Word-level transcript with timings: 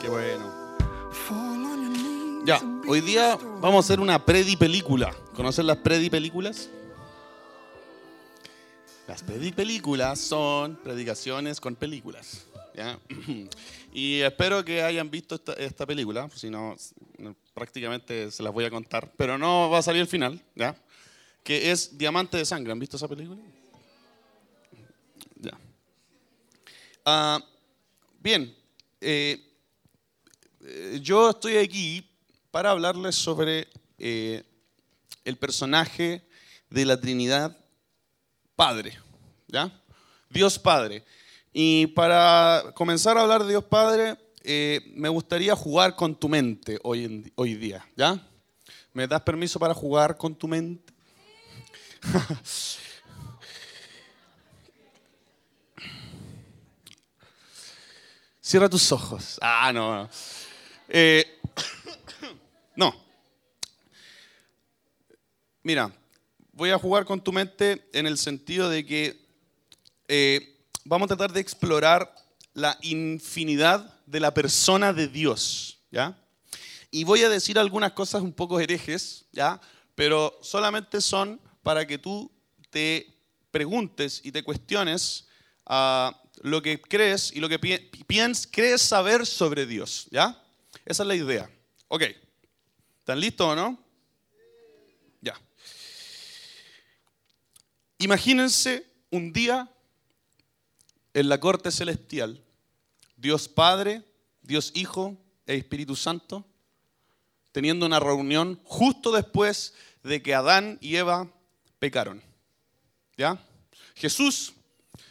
Qué 0.00 0.08
bueno. 0.08 0.50
Ya, 2.46 2.58
hoy 2.88 3.02
día 3.02 3.36
vamos 3.60 3.84
a 3.84 3.86
hacer 3.86 4.00
una 4.00 4.24
predi 4.24 4.56
película. 4.56 5.14
¿Conocen 5.34 5.66
las 5.66 5.76
predi 5.76 6.08
películas? 6.08 6.70
Las 9.06 9.22
predi 9.22 9.52
películas 9.52 10.18
son 10.18 10.76
predicaciones 10.76 11.60
con 11.60 11.76
películas. 11.76 12.46
¿ya? 12.74 12.98
Y 13.92 14.20
espero 14.20 14.64
que 14.64 14.82
hayan 14.82 15.10
visto 15.10 15.34
esta, 15.34 15.52
esta 15.54 15.84
película, 15.84 16.30
si 16.34 16.48
no, 16.48 16.76
prácticamente 17.52 18.30
se 18.30 18.42
las 18.42 18.52
voy 18.52 18.64
a 18.64 18.70
contar, 18.70 19.12
pero 19.16 19.36
no 19.36 19.68
va 19.68 19.78
a 19.78 19.82
salir 19.82 20.00
el 20.00 20.08
final, 20.08 20.40
¿ya? 20.54 20.74
Que 21.42 21.70
es 21.70 21.98
Diamante 21.98 22.38
de 22.38 22.46
Sangre. 22.46 22.72
¿Han 22.72 22.78
visto 22.78 22.96
esa 22.96 23.08
película? 23.08 23.40
Ya. 25.40 25.58
Ah, 27.04 27.40
bien, 28.20 28.54
eh, 29.00 29.42
eh, 30.62 31.00
yo 31.02 31.30
estoy 31.30 31.56
aquí 31.56 32.06
para 32.50 32.70
hablarles 32.70 33.14
sobre 33.16 33.68
eh, 33.98 34.42
el 35.24 35.36
personaje 35.36 36.22
de 36.68 36.84
la 36.84 37.00
Trinidad 37.00 37.56
Padre, 38.56 38.98
¿ya? 39.48 39.72
Dios 40.28 40.58
Padre. 40.58 41.04
Y 41.52 41.88
para 41.88 42.72
comenzar 42.74 43.16
a 43.18 43.22
hablar 43.22 43.42
de 43.42 43.50
Dios 43.50 43.64
Padre, 43.64 44.16
me 44.94 45.08
gustaría 45.08 45.54
jugar 45.56 45.96
con 45.96 46.14
tu 46.18 46.28
mente 46.28 46.78
hoy, 46.82 47.04
en- 47.04 47.32
hoy 47.34 47.54
día, 47.54 47.86
¿ya? 47.96 48.26
¿Me 48.92 49.06
das 49.06 49.20
permiso 49.22 49.58
para 49.58 49.74
jugar 49.74 50.16
con 50.16 50.34
tu 50.34 50.46
mente? 50.48 50.92
Cierra 58.50 58.68
tus 58.68 58.90
ojos. 58.90 59.38
Ah, 59.40 59.70
no. 59.72 59.94
no. 59.94 60.10
Eh, 60.88 61.38
no. 62.74 62.92
Mira, 65.62 65.92
voy 66.50 66.70
a 66.70 66.78
jugar 66.80 67.04
con 67.04 67.22
tu 67.22 67.30
mente 67.30 67.88
en 67.92 68.08
el 68.08 68.18
sentido 68.18 68.68
de 68.68 68.84
que 68.84 69.24
eh, 70.08 70.64
vamos 70.84 71.06
a 71.06 71.14
tratar 71.14 71.32
de 71.32 71.38
explorar 71.38 72.12
la 72.52 72.76
infinidad 72.82 73.94
de 74.04 74.18
la 74.18 74.34
persona 74.34 74.92
de 74.92 75.06
Dios, 75.06 75.78
¿ya? 75.92 76.18
Y 76.90 77.04
voy 77.04 77.22
a 77.22 77.28
decir 77.28 77.56
algunas 77.56 77.92
cosas 77.92 78.20
un 78.20 78.32
poco 78.32 78.58
herejes, 78.58 79.26
¿ya? 79.30 79.60
Pero 79.94 80.36
solamente 80.42 81.00
son 81.00 81.40
para 81.62 81.86
que 81.86 81.98
tú 81.98 82.28
te 82.70 83.16
preguntes 83.52 84.20
y 84.24 84.32
te 84.32 84.42
cuestiones 84.42 85.28
ah, 85.66 86.20
lo 86.40 86.62
que 86.62 86.80
crees 86.80 87.32
y 87.32 87.40
lo 87.40 87.48
que 87.48 87.58
pi- 87.58 87.90
piens- 88.06 88.48
crees 88.50 88.82
saber 88.82 89.26
sobre 89.26 89.66
Dios, 89.66 90.08
¿ya? 90.10 90.42
Esa 90.84 91.02
es 91.02 91.06
la 91.06 91.14
idea. 91.14 91.50
Ok. 91.88 92.02
¿Están 92.98 93.20
listos 93.20 93.46
o 93.46 93.54
no? 93.54 93.78
Ya. 95.20 95.38
Imagínense 97.98 98.86
un 99.10 99.32
día 99.32 99.68
en 101.12 101.28
la 101.28 101.38
corte 101.40 101.70
celestial, 101.70 102.42
Dios 103.16 103.48
Padre, 103.48 104.02
Dios 104.42 104.72
Hijo 104.74 105.16
e 105.46 105.56
Espíritu 105.56 105.96
Santo, 105.96 106.46
teniendo 107.52 107.84
una 107.84 108.00
reunión 108.00 108.60
justo 108.64 109.10
después 109.12 109.74
de 110.02 110.22
que 110.22 110.34
Adán 110.34 110.78
y 110.80 110.96
Eva 110.96 111.28
pecaron. 111.78 112.22
¿Ya? 113.18 113.38
Jesús 113.96 114.54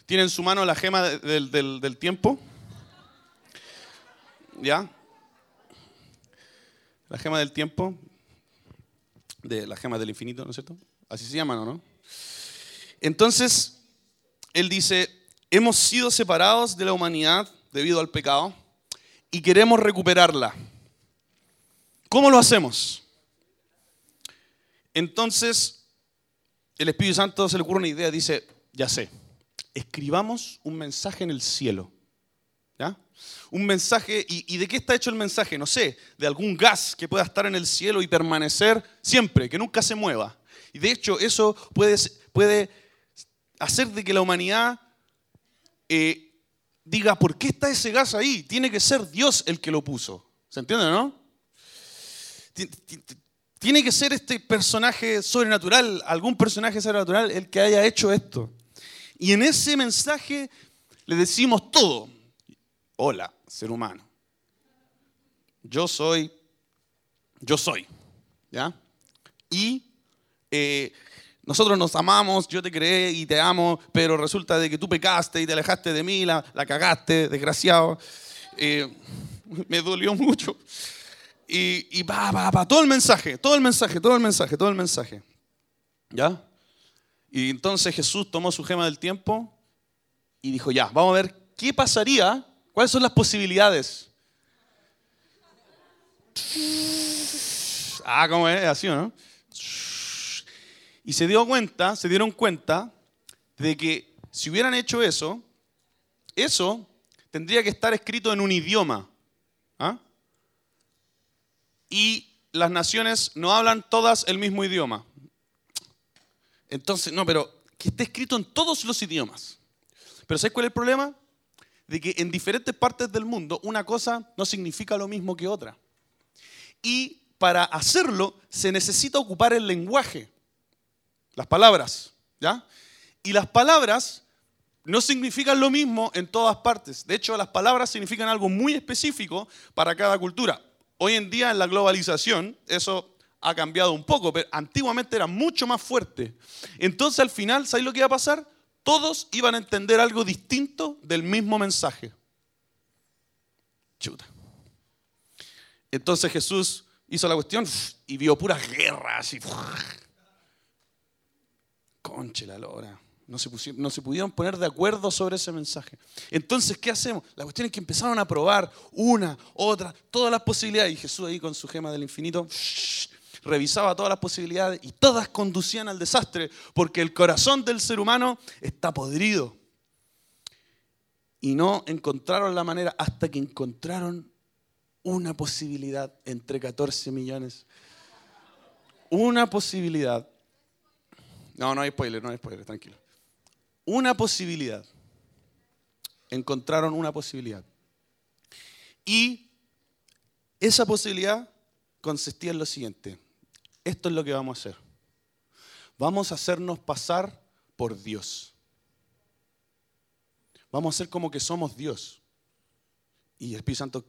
tiene 0.09 0.23
en 0.23 0.29
su 0.31 0.41
mano 0.41 0.65
la 0.65 0.73
gema 0.73 1.03
de- 1.03 1.19
del, 1.19 1.51
del- 1.51 1.79
del 1.79 1.95
tiempo. 1.97 2.39
¿Ya? 4.59 4.89
La 7.09 7.19
gema 7.19 7.37
del 7.37 7.51
tiempo. 7.51 7.93
De 9.43 9.67
la 9.67 9.77
gema 9.77 9.99
del 9.99 10.09
infinito, 10.09 10.43
¿no 10.43 10.49
es 10.49 10.55
cierto? 10.55 10.75
Así 11.09 11.25
se 11.25 11.35
llaman, 11.37 11.59
¿o 11.59 11.65
no? 11.65 11.81
Entonces, 12.99 13.83
él 14.53 14.67
dice, 14.67 15.15
hemos 15.51 15.75
sido 15.75 16.09
separados 16.09 16.75
de 16.75 16.85
la 16.85 16.93
humanidad 16.93 17.47
debido 17.71 17.99
al 17.99 18.09
pecado 18.09 18.51
y 19.29 19.43
queremos 19.43 19.79
recuperarla. 19.79 20.55
¿Cómo 22.09 22.31
lo 22.31 22.39
hacemos? 22.39 23.03
Entonces, 24.95 25.85
el 26.79 26.89
Espíritu 26.89 27.13
Santo 27.13 27.47
se 27.47 27.57
le 27.57 27.61
ocurre 27.61 27.77
una 27.77 27.87
idea, 27.87 28.09
dice, 28.09 28.47
ya 28.73 28.89
sé, 28.89 29.07
escribamos 29.79 30.59
un 30.63 30.75
mensaje 30.75 31.23
en 31.23 31.31
el 31.31 31.41
cielo. 31.41 31.91
Un 33.51 33.65
mensaje, 33.65 34.25
y, 34.29 34.57
de 34.57 34.67
qué 34.67 34.77
está 34.77 34.95
hecho 34.95 35.09
el 35.09 35.15
mensaje? 35.17 35.57
No 35.57 35.65
sé, 35.65 35.97
de 36.17 36.25
algún 36.25 36.55
gas 36.55 36.95
que 36.95 37.07
pueda 37.09 37.23
estar 37.25 37.45
en 37.45 37.55
el 37.55 37.65
cielo 37.67 38.01
y 38.01 38.07
permanecer 38.07 38.81
siempre, 39.01 39.49
que 39.49 39.57
nunca 39.57 39.81
se 39.81 39.95
mueva. 39.95 40.39
Y 40.71 40.79
de 40.79 40.91
hecho, 40.91 41.19
eso 41.19 41.53
puede, 41.73 41.97
puede 42.31 42.69
hacer 43.59 43.87
de 43.89 44.03
que 44.03 44.13
la 44.13 44.21
humanidad 44.21 44.79
eh, 45.89 46.31
diga, 46.85 47.15
¿por 47.15 47.37
qué 47.37 47.47
está 47.47 47.69
ese 47.69 47.91
gas 47.91 48.13
ahí? 48.13 48.43
Tiene 48.43 48.71
que 48.71 48.79
ser 48.79 49.09
Dios 49.09 49.43
el 49.47 49.59
que 49.59 49.71
lo 49.71 49.83
puso. 49.83 50.31
¿Se 50.47 50.61
entiende, 50.61 50.85
no? 50.85 51.13
Ti- 52.53 52.67
ti- 52.67 52.99
Tiene 53.59 53.83
que 53.83 53.91
ser 53.91 54.13
este 54.13 54.39
personaje 54.39 55.21
sobrenatural, 55.21 56.01
algún 56.05 56.37
personaje 56.37 56.79
sobrenatural, 56.79 57.31
el 57.31 57.49
que 57.49 57.59
haya 57.59 57.85
hecho 57.85 58.13
esto. 58.13 58.53
Y 59.19 59.33
en 59.33 59.43
ese 59.43 59.75
mensaje 59.75 60.49
le 61.05 61.15
decimos 61.17 61.69
todo. 61.69 62.09
Hola, 62.95 63.31
ser 63.45 63.69
humano. 63.69 64.07
Yo 65.61 65.89
soy, 65.89 66.31
yo 67.41 67.57
soy. 67.57 67.85
¿Ya? 68.49 68.73
Y 69.49 69.83
eh, 70.49 70.93
nosotros 71.43 71.77
nos 71.77 71.95
amamos, 71.95 72.47
yo 72.47 72.61
te 72.61 72.71
creé 72.71 73.11
y 73.11 73.25
te 73.25 73.39
amo, 73.41 73.79
pero 73.91 74.15
resulta 74.15 74.57
de 74.57 74.69
que 74.69 74.77
tú 74.77 74.87
pecaste 74.87 75.41
y 75.41 75.45
te 75.45 75.53
alejaste 75.53 75.91
de 75.91 76.01
mí, 76.01 76.25
la, 76.25 76.43
la 76.53 76.65
cagaste, 76.65 77.27
desgraciado. 77.27 77.99
Eh, 78.55 78.87
me 79.67 79.81
dolió 79.81 80.15
mucho. 80.15 80.57
Y, 81.45 81.99
y 81.99 82.03
va, 82.03 82.31
va, 82.31 82.51
va, 82.51 82.65
todo 82.65 82.81
el 82.81 82.87
mensaje, 82.87 83.37
todo 83.37 83.55
el 83.55 83.61
mensaje, 83.61 83.99
todo 83.99 84.15
el 84.15 84.21
mensaje, 84.21 84.55
todo 84.55 84.69
el 84.69 84.75
mensaje. 84.75 85.21
¿Ya? 86.11 86.41
Y 87.31 87.49
entonces 87.49 87.95
Jesús 87.95 88.29
tomó 88.29 88.51
su 88.51 88.63
gema 88.63 88.85
del 88.85 88.99
tiempo 88.99 89.53
y 90.41 90.51
dijo, 90.51 90.71
ya, 90.71 90.87
vamos 90.87 91.11
a 91.11 91.21
ver 91.21 91.35
qué 91.57 91.73
pasaría, 91.73 92.45
cuáles 92.73 92.91
son 92.91 93.03
las 93.03 93.11
posibilidades. 93.11 94.09
Ah, 98.11 98.27
¿cómo 98.27 98.49
es? 98.49 98.65
Así, 98.65 98.87
¿o 98.87 98.95
no? 98.95 99.13
Y 101.03 101.13
se 101.13 101.27
dio 101.27 101.45
cuenta, 101.45 101.95
se 101.95 102.09
dieron 102.09 102.31
cuenta 102.31 102.91
de 103.57 103.77
que 103.77 104.15
si 104.31 104.49
hubieran 104.49 104.73
hecho 104.73 105.03
eso, 105.03 105.43
eso 106.35 106.87
tendría 107.29 107.61
que 107.61 107.69
estar 107.69 107.93
escrito 107.93 108.33
en 108.33 108.41
un 108.41 108.51
idioma. 108.51 109.07
¿ah? 109.77 109.99
Y 111.89 112.29
las 112.51 112.71
naciones 112.71 113.31
no 113.35 113.53
hablan 113.53 113.85
todas 113.87 114.25
el 114.27 114.37
mismo 114.37 114.63
idioma. 114.63 115.05
Entonces, 116.69 117.11
no, 117.13 117.25
pero 117.25 117.63
que 117.77 117.89
esté 117.89 118.03
escrito 118.03 118.35
en 118.35 118.45
todos 118.45 118.85
los 118.85 119.01
idiomas. 119.01 119.57
Pero 120.27 120.37
¿sabes 120.37 120.53
cuál 120.53 120.65
es 120.65 120.69
el 120.69 120.73
problema? 120.73 121.15
De 121.87 121.99
que 121.99 122.13
en 122.17 122.29
diferentes 122.29 122.75
partes 122.75 123.11
del 123.11 123.25
mundo 123.25 123.59
una 123.63 123.83
cosa 123.83 124.31
no 124.37 124.45
significa 124.45 124.97
lo 124.97 125.07
mismo 125.07 125.35
que 125.35 125.47
otra. 125.47 125.77
Y 126.83 127.21
para 127.37 127.63
hacerlo 127.63 128.35
se 128.49 128.71
necesita 128.71 129.17
ocupar 129.17 129.53
el 129.53 129.65
lenguaje, 129.65 130.31
las 131.35 131.47
palabras, 131.47 132.13
¿ya? 132.39 132.65
Y 133.23 133.33
las 133.33 133.47
palabras 133.47 134.23
no 134.83 135.01
significan 135.01 135.59
lo 135.59 135.69
mismo 135.69 136.11
en 136.13 136.27
todas 136.27 136.57
partes. 136.57 137.05
De 137.07 137.15
hecho, 137.15 137.35
las 137.37 137.47
palabras 137.47 137.89
significan 137.89 138.27
algo 138.27 138.49
muy 138.49 138.73
específico 138.73 139.47
para 139.73 139.95
cada 139.95 140.17
cultura. 140.17 140.61
Hoy 140.97 141.13
en 141.13 141.29
día 141.29 141.51
en 141.51 141.59
la 141.59 141.67
globalización 141.67 142.57
eso 142.67 143.15
ha 143.41 143.55
cambiado 143.55 143.91
un 143.93 144.03
poco, 144.03 144.33
pero 144.33 144.47
antiguamente 144.51 145.15
era 145.15 145.27
mucho 145.27 145.65
más 145.65 145.81
fuerte. 145.81 146.35
Entonces 146.77 147.19
al 147.19 147.29
final, 147.29 147.67
¿sabes 147.67 147.85
lo 147.85 147.93
que 147.93 147.99
iba 147.99 148.07
a 148.07 148.09
pasar? 148.09 148.47
Todos 148.83 149.27
iban 149.31 149.55
a 149.55 149.59
entender 149.59 149.99
algo 149.99 150.23
distinto 150.23 150.97
del 151.03 151.23
mismo 151.23 151.59
mensaje. 151.59 152.11
Chuta. 153.99 154.25
Entonces 155.91 156.31
Jesús 156.31 156.85
hizo 157.07 157.27
la 157.27 157.35
cuestión 157.35 157.65
y 158.07 158.17
vio 158.17 158.37
puras 158.37 158.69
guerras 158.69 159.33
y 159.33 159.39
conche 162.01 162.45
la 162.45 162.57
lora. 162.57 162.99
No 163.27 163.37
se, 163.37 163.73
no 163.73 163.91
se 163.91 164.01
pudieron 164.01 164.31
poner 164.31 164.57
de 164.57 164.65
acuerdo 164.65 165.11
sobre 165.11 165.35
ese 165.35 165.51
mensaje. 165.51 165.99
Entonces, 166.31 166.75
¿qué 166.79 166.89
hacemos? 166.89 167.23
La 167.35 167.43
cuestión 167.43 167.67
es 167.67 167.71
que 167.71 167.79
empezaron 167.79 168.17
a 168.17 168.27
probar 168.27 168.71
una, 168.91 169.37
otra, 169.53 169.93
todas 170.09 170.31
las 170.31 170.41
posibilidades. 170.41 170.93
Y 170.93 170.95
Jesús 170.95 171.27
ahí 171.27 171.39
con 171.39 171.53
su 171.53 171.67
gema 171.67 171.91
del 171.91 172.01
infinito 172.01 172.47
revisaba 173.43 173.95
todas 173.95 174.09
las 174.09 174.19
posibilidades 174.19 174.79
y 174.83 174.91
todas 174.91 175.29
conducían 175.29 175.87
al 175.87 175.99
desastre 175.99 176.49
porque 176.73 177.01
el 177.01 177.13
corazón 177.13 177.63
del 177.63 177.79
ser 177.79 177.99
humano 177.99 178.39
está 178.61 178.93
podrido. 178.93 179.57
y 181.41 181.55
no 181.55 181.83
encontraron 181.87 182.53
la 182.53 182.65
manera 182.65 182.93
hasta 182.97 183.29
que 183.29 183.39
encontraron 183.39 184.29
una 185.03 185.33
posibilidad 185.33 186.13
entre 186.25 186.59
14 186.59 187.11
millones. 187.11 187.65
Una 189.09 189.49
posibilidad. 189.49 190.27
No, 191.55 191.73
no 191.73 191.81
hay 191.81 191.91
spoiler, 191.91 192.21
no 192.21 192.29
hay 192.29 192.37
spoiler, 192.37 192.65
tranquilo. 192.65 192.97
Una 193.85 194.15
posibilidad. 194.15 194.85
Encontraron 196.29 196.93
una 196.93 197.11
posibilidad. 197.11 197.63
Y 199.05 199.49
esa 200.59 200.85
posibilidad 200.85 201.49
consistía 202.01 202.51
en 202.51 202.59
lo 202.59 202.65
siguiente. 202.65 203.17
Esto 203.89 204.07
es 204.07 204.13
lo 204.13 204.23
que 204.23 204.33
vamos 204.33 204.55
a 204.55 204.61
hacer. 204.61 204.75
Vamos 205.97 206.31
a 206.31 206.35
hacernos 206.35 206.77
pasar 206.77 207.41
por 207.75 207.99
Dios. 207.99 208.53
Vamos 210.71 210.93
a 210.93 210.95
hacer 210.95 211.09
como 211.09 211.31
que 211.31 211.39
somos 211.39 211.75
Dios. 211.75 212.21
Y 213.39 213.49
el 213.49 213.55
Espíritu 213.55 213.79
Santo 213.79 214.05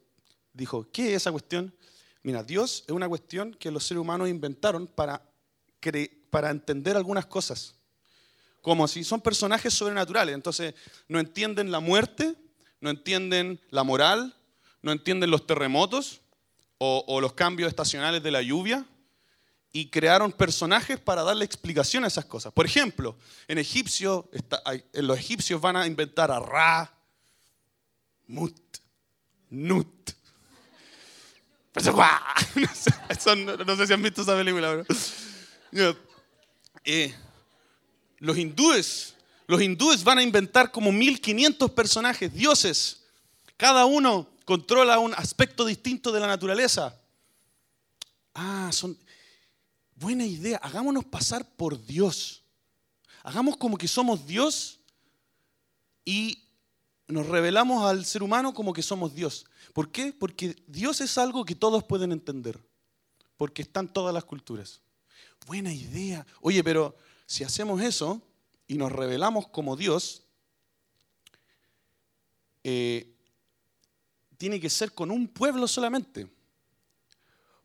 dijo, 0.52 0.86
¿qué 0.92 1.08
es 1.08 1.22
esa 1.22 1.32
cuestión? 1.32 1.74
Mira, 2.22 2.42
Dios 2.42 2.84
es 2.88 2.92
una 2.92 3.08
cuestión 3.08 3.54
que 3.54 3.70
los 3.70 3.84
seres 3.84 4.02
humanos 4.02 4.28
inventaron 4.28 4.86
para, 4.86 5.26
para 6.28 6.50
entender 6.50 6.94
algunas 6.94 7.24
cosas. 7.24 7.74
Como 8.60 8.86
si 8.86 9.02
son 9.02 9.22
personajes 9.22 9.72
sobrenaturales, 9.72 10.34
entonces 10.34 10.74
no 11.08 11.18
entienden 11.18 11.70
la 11.70 11.80
muerte, 11.80 12.36
no 12.82 12.90
entienden 12.90 13.58
la 13.70 13.82
moral, 13.82 14.36
no 14.82 14.92
entienden 14.92 15.30
los 15.30 15.46
terremotos 15.46 16.20
o, 16.76 17.02
o 17.08 17.22
los 17.22 17.32
cambios 17.32 17.70
estacionales 17.70 18.22
de 18.22 18.30
la 18.30 18.42
lluvia, 18.42 18.86
y 19.72 19.88
crearon 19.88 20.32
personajes 20.32 20.98
para 20.98 21.22
darle 21.22 21.44
explicación 21.44 22.04
a 22.04 22.08
esas 22.08 22.24
cosas. 22.24 22.52
Por 22.52 22.66
ejemplo, 22.66 23.16
en 23.46 23.58
egipcio, 23.58 24.28
los 24.94 25.18
egipcios 25.18 25.60
van 25.60 25.76
a 25.76 25.86
inventar 25.86 26.30
a 26.30 26.40
Ra, 26.40 26.92
Mut, 28.26 28.56
Nut. 29.50 30.10
no, 31.74 33.76
sé, 33.76 33.86
si 33.86 33.92
han 33.92 34.02
visto 34.02 34.22
esa 34.22 34.36
película. 34.36 34.84
Eh, 36.84 37.14
los 38.18 38.36
hindúes, 38.36 39.14
los 39.46 39.62
hindúes 39.62 40.02
van 40.02 40.18
a 40.18 40.22
inventar 40.22 40.72
como 40.72 40.90
1500 40.90 41.70
personajes, 41.70 42.34
dioses. 42.34 43.04
Cada 43.56 43.84
uno 43.84 44.28
controla 44.44 44.98
un 44.98 45.14
aspecto 45.14 45.64
distinto 45.64 46.10
de 46.10 46.20
la 46.20 46.26
naturaleza. 46.26 46.96
Ah, 48.34 48.70
son, 48.72 48.98
buena 50.00 50.24
idea, 50.24 50.56
hagámonos 50.58 51.04
pasar 51.04 51.46
por 51.56 51.84
Dios. 51.84 52.42
Hagamos 53.22 53.58
como 53.58 53.76
que 53.76 53.86
somos 53.86 54.26
Dios 54.26 54.80
y 56.04 56.42
nos 57.06 57.26
revelamos 57.26 57.84
al 57.84 58.06
ser 58.06 58.22
humano 58.22 58.54
como 58.54 58.72
que 58.72 58.82
somos 58.82 59.14
Dios. 59.14 59.44
¿Por 59.74 59.92
qué? 59.92 60.12
Porque 60.12 60.56
Dios 60.66 61.02
es 61.02 61.18
algo 61.18 61.44
que 61.44 61.54
todos 61.54 61.84
pueden 61.84 62.12
entender, 62.12 62.58
porque 63.36 63.62
están 63.62 63.92
todas 63.92 64.14
las 64.14 64.24
culturas. 64.24 64.80
Buena 65.46 65.72
idea. 65.72 66.26
Oye, 66.40 66.64
pero 66.64 66.96
si 67.26 67.44
hacemos 67.44 67.82
eso 67.82 68.22
y 68.66 68.76
nos 68.76 68.90
revelamos 68.90 69.48
como 69.48 69.76
Dios, 69.76 70.22
eh, 72.64 73.14
tiene 74.38 74.58
que 74.58 74.70
ser 74.70 74.94
con 74.94 75.10
un 75.10 75.28
pueblo 75.28 75.68
solamente. 75.68 76.30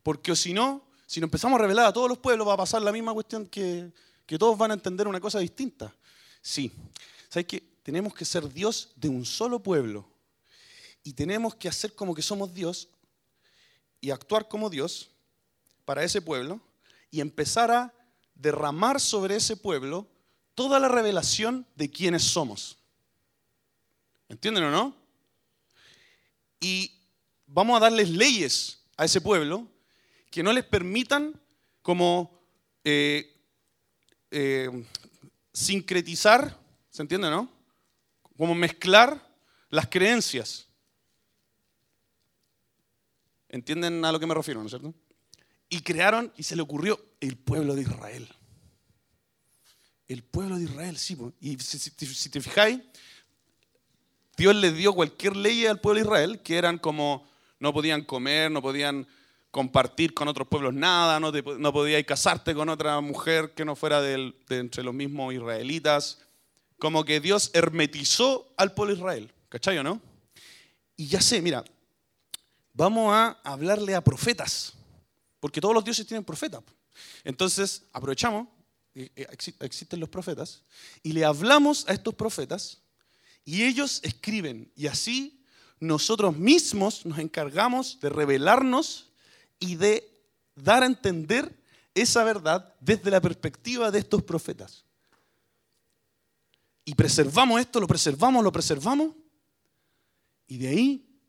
Porque 0.02 0.36
si 0.36 0.52
no, 0.52 0.85
si 1.06 1.20
nos 1.20 1.28
empezamos 1.28 1.58
a 1.58 1.62
revelar 1.62 1.86
a 1.86 1.92
todos 1.92 2.08
los 2.08 2.18
pueblos, 2.18 2.46
va 2.46 2.54
a 2.54 2.58
pasar 2.58 2.82
la 2.82 2.92
misma 2.92 3.14
cuestión 3.14 3.46
que, 3.46 3.90
que 4.26 4.38
todos 4.38 4.58
van 4.58 4.72
a 4.72 4.74
entender 4.74 5.06
una 5.06 5.20
cosa 5.20 5.38
distinta. 5.38 5.94
Sí. 6.42 6.72
¿Sabes 7.28 7.46
qué? 7.46 7.62
Tenemos 7.82 8.12
que 8.14 8.24
ser 8.24 8.52
Dios 8.52 8.90
de 8.96 9.08
un 9.08 9.24
solo 9.24 9.60
pueblo. 9.60 10.08
Y 11.04 11.12
tenemos 11.12 11.54
que 11.54 11.68
hacer 11.68 11.94
como 11.94 12.14
que 12.14 12.22
somos 12.22 12.52
Dios 12.52 12.88
y 14.00 14.10
actuar 14.10 14.48
como 14.48 14.68
Dios 14.68 15.10
para 15.84 16.02
ese 16.02 16.20
pueblo 16.20 16.60
y 17.12 17.20
empezar 17.20 17.70
a 17.70 17.94
derramar 18.34 19.00
sobre 19.00 19.36
ese 19.36 19.56
pueblo 19.56 20.08
toda 20.56 20.80
la 20.80 20.88
revelación 20.88 21.64
de 21.76 21.88
quiénes 21.88 22.24
somos. 22.24 22.78
¿Entienden 24.28 24.64
o 24.64 24.70
no? 24.72 24.96
Y 26.58 26.90
vamos 27.46 27.76
a 27.76 27.80
darles 27.80 28.10
leyes 28.10 28.80
a 28.96 29.04
ese 29.04 29.20
pueblo 29.20 29.68
que 30.30 30.42
no 30.42 30.52
les 30.52 30.64
permitan 30.64 31.40
como 31.82 32.40
eh, 32.84 33.34
eh, 34.30 34.84
sincretizar, 35.52 36.58
¿se 36.90 37.02
entiende, 37.02 37.30
no? 37.30 37.50
Como 38.36 38.54
mezclar 38.54 39.26
las 39.70 39.86
creencias. 39.86 40.66
¿Entienden 43.48 44.04
a 44.04 44.12
lo 44.12 44.20
que 44.20 44.26
me 44.26 44.34
refiero, 44.34 44.60
no 44.60 44.66
es 44.66 44.72
cierto? 44.72 44.94
Y 45.68 45.80
crearon, 45.80 46.32
y 46.36 46.42
se 46.42 46.56
le 46.56 46.62
ocurrió, 46.62 47.02
el 47.20 47.36
pueblo 47.36 47.74
de 47.74 47.82
Israel. 47.82 48.28
El 50.08 50.22
pueblo 50.22 50.56
de 50.56 50.64
Israel, 50.64 50.98
sí. 50.98 51.16
Y 51.40 51.58
si, 51.58 52.30
te 52.30 52.40
fijáis, 52.40 52.80
Dios 54.36 54.54
les 54.54 54.76
dio 54.76 54.92
cualquier 54.92 55.36
ley 55.36 55.66
al 55.66 55.80
pueblo 55.80 56.00
de 56.00 56.06
Israel, 56.06 56.42
que 56.42 56.58
eran 56.58 56.78
como 56.78 57.26
no 57.58 57.72
podían 57.72 58.04
comer, 58.04 58.50
no 58.50 58.62
podían 58.62 59.06
compartir 59.56 60.12
con 60.12 60.28
otros 60.28 60.46
pueblos 60.48 60.74
nada, 60.74 61.18
no, 61.18 61.32
no 61.32 61.72
podías 61.72 62.04
casarte 62.04 62.54
con 62.54 62.68
otra 62.68 63.00
mujer 63.00 63.54
que 63.54 63.64
no 63.64 63.74
fuera 63.74 64.02
de, 64.02 64.34
entre 64.50 64.82
los 64.82 64.92
mismos 64.92 65.32
israelitas. 65.32 66.18
Como 66.78 67.06
que 67.06 67.20
Dios 67.20 67.50
hermetizó 67.54 68.52
al 68.58 68.74
pueblo 68.74 68.92
Israel, 68.92 69.32
¿cachai 69.48 69.78
o 69.78 69.82
no? 69.82 70.02
Y 70.94 71.06
ya 71.06 71.22
sé, 71.22 71.40
mira, 71.40 71.64
vamos 72.74 73.14
a 73.14 73.40
hablarle 73.44 73.94
a 73.94 74.04
profetas, 74.04 74.74
porque 75.40 75.58
todos 75.58 75.74
los 75.74 75.82
dioses 75.82 76.06
tienen 76.06 76.22
profetas. 76.22 76.62
Entonces, 77.24 77.82
aprovechamos, 77.94 78.48
eh, 78.94 79.10
eh, 79.16 79.26
existen 79.60 79.98
los 79.98 80.10
profetas, 80.10 80.64
y 81.02 81.12
le 81.12 81.24
hablamos 81.24 81.88
a 81.88 81.94
estos 81.94 82.14
profetas, 82.14 82.82
y 83.42 83.62
ellos 83.62 84.00
escriben, 84.02 84.70
y 84.76 84.86
así 84.86 85.42
nosotros 85.80 86.36
mismos 86.36 87.06
nos 87.06 87.18
encargamos 87.18 87.98
de 88.00 88.10
revelarnos 88.10 89.06
y 89.58 89.76
de 89.76 90.08
dar 90.54 90.82
a 90.82 90.86
entender 90.86 91.56
esa 91.94 92.24
verdad 92.24 92.74
desde 92.80 93.10
la 93.10 93.20
perspectiva 93.20 93.90
de 93.90 94.00
estos 94.00 94.22
profetas. 94.22 94.84
Y 96.84 96.94
preservamos 96.94 97.60
esto, 97.60 97.80
lo 97.80 97.86
preservamos, 97.86 98.44
lo 98.44 98.52
preservamos. 98.52 99.14
Y 100.46 100.58
de 100.58 100.68
ahí 100.68 101.20